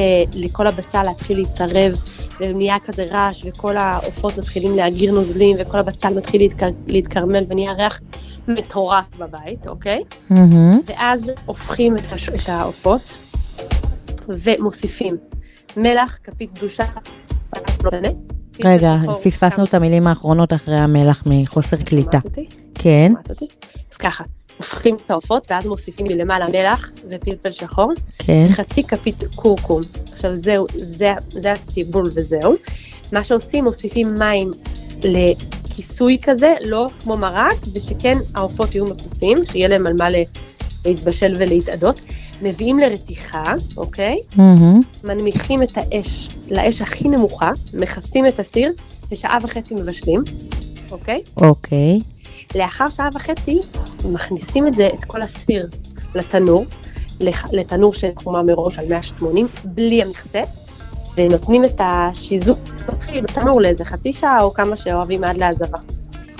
[0.45, 1.93] לכל הבצל להתחיל להצרב,
[2.39, 7.99] ונהיה כזה רעש, וכל העופות מתחילים להגיר נוזלים, וכל הבצל מתחיל להתקר- להתקרמל, ונהיה ריח
[8.47, 10.03] מטורף בבית, אוקיי?
[10.29, 10.79] מהמם.
[10.85, 12.29] ואז הופכים את, הש...
[12.29, 13.17] את העופות
[14.27, 15.15] ומוסיפים
[15.77, 16.83] מלח, כפית קדושה,
[18.63, 22.11] רגע, שחור, פספסנו את המילים האחרונות אחרי המלח מחוסר קליטה.
[22.11, 22.47] שמעת אותי?
[22.75, 23.47] כן, שמעת אותי?
[23.91, 24.23] אז ככה,
[24.57, 28.43] הופכים את העופות ואז מוסיפים לי למעלה מלח ופלפל שחור, כן.
[28.49, 29.81] חצי כפית קורקום.
[30.11, 32.53] עכשיו זהו, זה, זה הטיבול וזהו.
[33.11, 34.51] מה שעושים, מוסיפים מים
[35.03, 40.07] לכיסוי כזה, לא כמו מרק, ושכן העופות יהיו מכוסים, שיהיה להם על מה
[40.85, 42.01] להתבשל ולהתאדות.
[42.41, 44.19] מביאים לרתיחה, אוקיי?
[44.35, 44.81] מהמם.
[45.03, 48.73] מנמיכים את האש לאש הכי נמוכה, מכסים את הסיר,
[49.11, 50.21] ושעה וחצי מבשלים,
[50.91, 51.21] אוקיי?
[51.37, 52.01] אוקיי.
[52.55, 53.59] לאחר שעה וחצי,
[54.11, 55.67] מכניסים את זה, את כל הסיר,
[56.15, 56.65] לתנור,
[57.51, 60.41] לתנור שחומה מראש על 180, בלי המכסה,
[61.17, 65.77] ונותנים את השיזוף מתחיל בתנור לאיזה חצי שעה או כמה שאוהבים עד להעזבה.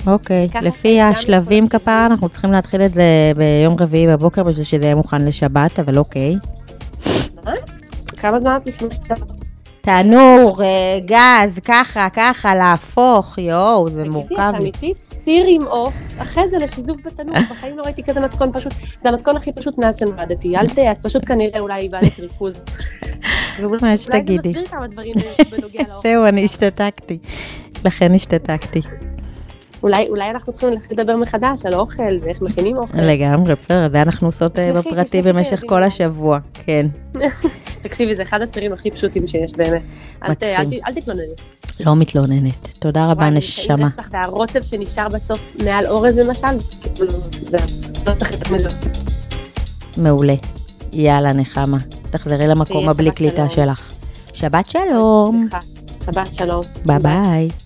[0.06, 4.84] אוקיי, ככה לפי השלבים כפרה, אנחנו צריכים להתחיל את זה ביום רביעי בבוקר בשביל שזה
[4.84, 6.36] יהיה מוכן לשבת, אבל אוקיי.
[8.16, 8.88] כמה זמן את לפני
[9.86, 14.96] תנור, אה, גז, ככה, ככה, להפוך, יואו, זה מורכב תגידי, אמיתית?
[15.24, 18.72] סיר עם עוף, אחרי זה לשיזוף בתנור, בחיים לא ראיתי כזה מתכון פשוט,
[19.02, 20.78] זה המתכון הכי פשוט מאז שנולדתי, אל ת...
[20.78, 22.64] את פשוט כנראה אולי איבדת ריכוז.
[23.82, 24.48] מה שתגידי.
[24.48, 25.14] אולי זה מסביר כמה דברים
[25.50, 26.02] בנוגע לאוכל.
[26.08, 27.18] זהו, אני השתתקתי.
[27.84, 28.80] לכן השתתקתי.
[29.82, 32.98] אולי, אולי אנחנו צריכים להתחיל לדבר מחדש על אוכל ואיך מכינים אוכל.
[32.98, 35.62] לגמרי, בסדר, זה אנחנו עושות אה, בפרטי במשך.
[35.66, 36.86] כל השבוע, כן.
[37.82, 39.82] תקשיבי, זה אחד הסירים הכי פשוטים שיש באמת.
[40.22, 40.34] אל,
[40.94, 41.32] תתלונני.
[41.86, 42.68] לא מתלוננת.
[42.78, 43.88] תודה רבה, נשמה.
[44.10, 46.46] והרוטב שנשאר בסוף מעל אורז למשל,
[46.94, 47.58] כאילו, זה
[48.06, 48.68] לא צריך יותר מזה.
[49.96, 50.34] מעולה.
[50.92, 51.78] יאללה, נחמה.
[52.10, 53.48] תחזרי למקום הבלי קליטה.
[53.48, 53.92] שלך.
[54.32, 55.48] שבת שלום.
[56.06, 56.64] שבת שלום.
[56.86, 57.65] ביי ביי.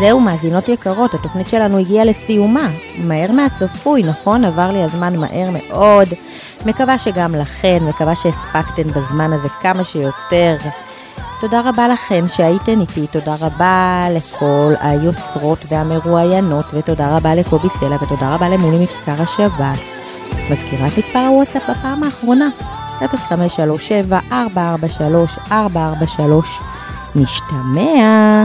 [0.00, 2.68] זהו, מאזינות יקרות, התוכנית שלנו הגיעה לסיומה.
[2.98, 4.44] מהר מהצפוי, נכון?
[4.44, 6.08] עבר לי הזמן מהר מאוד.
[6.66, 10.56] מקווה שגם לכן, מקווה שהספקתן בזמן הזה כמה שיותר.
[11.40, 18.34] תודה רבה לכן שהייתן איתי, תודה רבה לכל היוצרות והמרואיינות, ותודה רבה לקובי סלע, ותודה
[18.34, 19.78] רבה למולי מכיכר השבת.
[20.50, 22.48] מזכירה את מספר הוואטסאפ בפעם האחרונה,
[25.50, 25.52] 0537-443-443.
[27.16, 28.44] נשתמע.